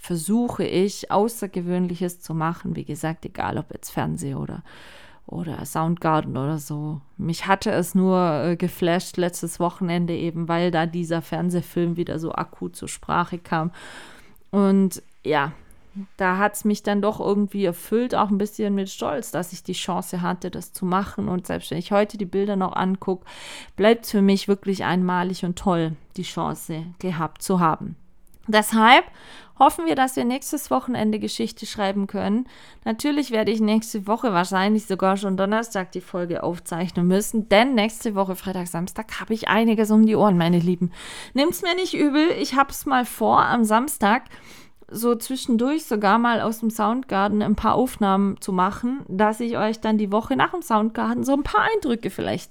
versuche 0.00 0.64
ich, 0.64 1.10
Außergewöhnliches 1.10 2.20
zu 2.20 2.34
machen. 2.34 2.74
Wie 2.74 2.84
gesagt, 2.84 3.24
egal 3.24 3.58
ob 3.58 3.72
jetzt 3.72 3.90
Fernseh 3.90 4.34
oder 4.34 4.62
oder 5.26 5.64
Soundgarden 5.64 6.36
oder 6.36 6.58
so. 6.58 7.00
Mich 7.16 7.46
hatte 7.46 7.70
es 7.70 7.94
nur 7.94 8.42
äh, 8.44 8.56
geflasht 8.56 9.16
letztes 9.16 9.60
Wochenende 9.60 10.12
eben, 10.12 10.48
weil 10.48 10.72
da 10.72 10.86
dieser 10.86 11.22
Fernsehfilm 11.22 11.96
wieder 11.96 12.18
so 12.18 12.32
akut 12.32 12.74
zur 12.74 12.88
Sprache 12.88 13.38
kam. 13.38 13.70
Und 14.50 15.02
ja, 15.24 15.52
da 16.16 16.38
hat 16.38 16.54
es 16.54 16.64
mich 16.64 16.82
dann 16.82 17.00
doch 17.00 17.20
irgendwie 17.20 17.64
erfüllt, 17.64 18.14
auch 18.14 18.30
ein 18.30 18.38
bisschen 18.38 18.74
mit 18.74 18.90
Stolz, 18.90 19.30
dass 19.30 19.52
ich 19.52 19.62
die 19.62 19.72
Chance 19.72 20.20
hatte, 20.22 20.50
das 20.50 20.72
zu 20.72 20.84
machen. 20.84 21.28
Und 21.28 21.46
selbst 21.46 21.70
wenn 21.70 21.78
ich 21.78 21.92
heute 21.92 22.18
die 22.18 22.24
Bilder 22.24 22.56
noch 22.56 22.74
angucke, 22.74 23.24
bleibt 23.76 24.06
für 24.06 24.22
mich 24.22 24.48
wirklich 24.48 24.84
einmalig 24.84 25.44
und 25.44 25.56
toll, 25.56 25.92
die 26.16 26.22
Chance 26.22 26.86
gehabt 26.98 27.42
zu 27.42 27.60
haben. 27.60 27.94
Deshalb 28.48 29.04
hoffen 29.60 29.86
wir, 29.86 29.94
dass 29.94 30.16
wir 30.16 30.24
nächstes 30.24 30.70
Wochenende 30.70 31.20
Geschichte 31.20 31.66
schreiben 31.66 32.08
können. 32.08 32.48
Natürlich 32.84 33.30
werde 33.30 33.52
ich 33.52 33.60
nächste 33.60 34.08
Woche, 34.08 34.32
wahrscheinlich 34.32 34.86
sogar 34.86 35.16
schon 35.16 35.36
Donnerstag, 35.36 35.92
die 35.92 36.00
Folge 36.00 36.42
aufzeichnen 36.42 37.06
müssen, 37.06 37.48
denn 37.48 37.74
nächste 37.74 38.16
Woche, 38.16 38.34
Freitag, 38.34 38.66
Samstag, 38.66 39.20
habe 39.20 39.34
ich 39.34 39.48
einiges 39.48 39.90
um 39.90 40.06
die 40.06 40.16
Ohren, 40.16 40.38
meine 40.38 40.58
Lieben. 40.58 40.90
Nimmt's 41.34 41.62
mir 41.62 41.76
nicht 41.76 41.94
übel, 41.94 42.30
ich 42.40 42.54
habe 42.54 42.70
es 42.70 42.86
mal 42.86 43.04
vor, 43.04 43.44
am 43.44 43.64
Samstag 43.64 44.22
so 44.90 45.14
zwischendurch 45.14 45.84
sogar 45.84 46.18
mal 46.18 46.40
aus 46.40 46.60
dem 46.60 46.70
Soundgarden 46.70 47.42
ein 47.42 47.54
paar 47.54 47.74
Aufnahmen 47.74 48.40
zu 48.40 48.52
machen, 48.52 49.00
dass 49.08 49.40
ich 49.40 49.56
euch 49.56 49.80
dann 49.80 49.98
die 49.98 50.12
Woche 50.12 50.36
nach 50.36 50.50
dem 50.50 50.62
Soundgarden 50.62 51.24
so 51.24 51.32
ein 51.32 51.42
paar 51.42 51.66
Eindrücke 51.74 52.10
vielleicht 52.10 52.50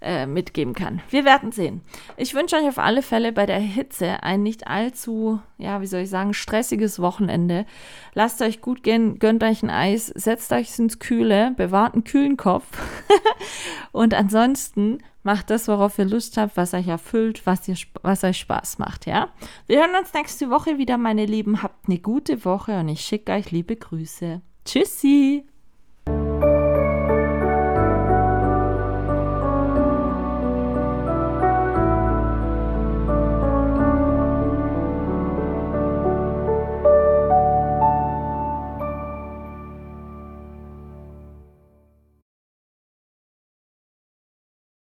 äh, 0.00 0.26
mitgeben 0.26 0.74
kann. 0.74 1.02
Wir 1.10 1.24
werden 1.24 1.52
sehen. 1.52 1.82
Ich 2.16 2.34
wünsche 2.34 2.56
euch 2.56 2.68
auf 2.68 2.78
alle 2.78 3.02
Fälle 3.02 3.32
bei 3.32 3.46
der 3.46 3.58
Hitze 3.58 4.22
ein 4.22 4.42
nicht 4.42 4.66
allzu, 4.68 5.40
ja, 5.58 5.80
wie 5.80 5.86
soll 5.86 6.00
ich 6.00 6.10
sagen, 6.10 6.32
stressiges 6.32 7.00
Wochenende. 7.00 7.66
Lasst 8.14 8.40
euch 8.40 8.60
gut 8.60 8.82
gehen, 8.82 9.18
gönnt 9.18 9.42
euch 9.42 9.62
ein 9.62 9.70
Eis, 9.70 10.06
setzt 10.06 10.52
euch 10.52 10.78
ins 10.78 10.98
Kühle, 10.98 11.52
bewahrt 11.56 11.94
einen 11.94 12.04
kühlen 12.04 12.36
Kopf 12.36 12.66
und 13.92 14.14
ansonsten 14.14 14.98
Macht 15.22 15.50
das, 15.50 15.68
worauf 15.68 15.98
ihr 15.98 16.06
Lust 16.06 16.36
habt, 16.38 16.56
was 16.56 16.72
euch 16.72 16.88
erfüllt, 16.88 17.44
was, 17.44 17.68
ihr, 17.68 17.76
was 18.02 18.24
euch 18.24 18.38
Spaß 18.38 18.78
macht, 18.78 19.06
ja? 19.06 19.28
Wir 19.66 19.80
hören 19.80 19.94
uns 20.00 20.14
nächste 20.14 20.48
Woche 20.48 20.78
wieder, 20.78 20.96
meine 20.96 21.26
Lieben. 21.26 21.62
Habt 21.62 21.88
eine 21.88 21.98
gute 21.98 22.44
Woche 22.44 22.80
und 22.80 22.88
ich 22.88 23.02
schicke 23.02 23.32
euch 23.32 23.50
liebe 23.50 23.76
Grüße. 23.76 24.40
Tschüssi! 24.64 25.49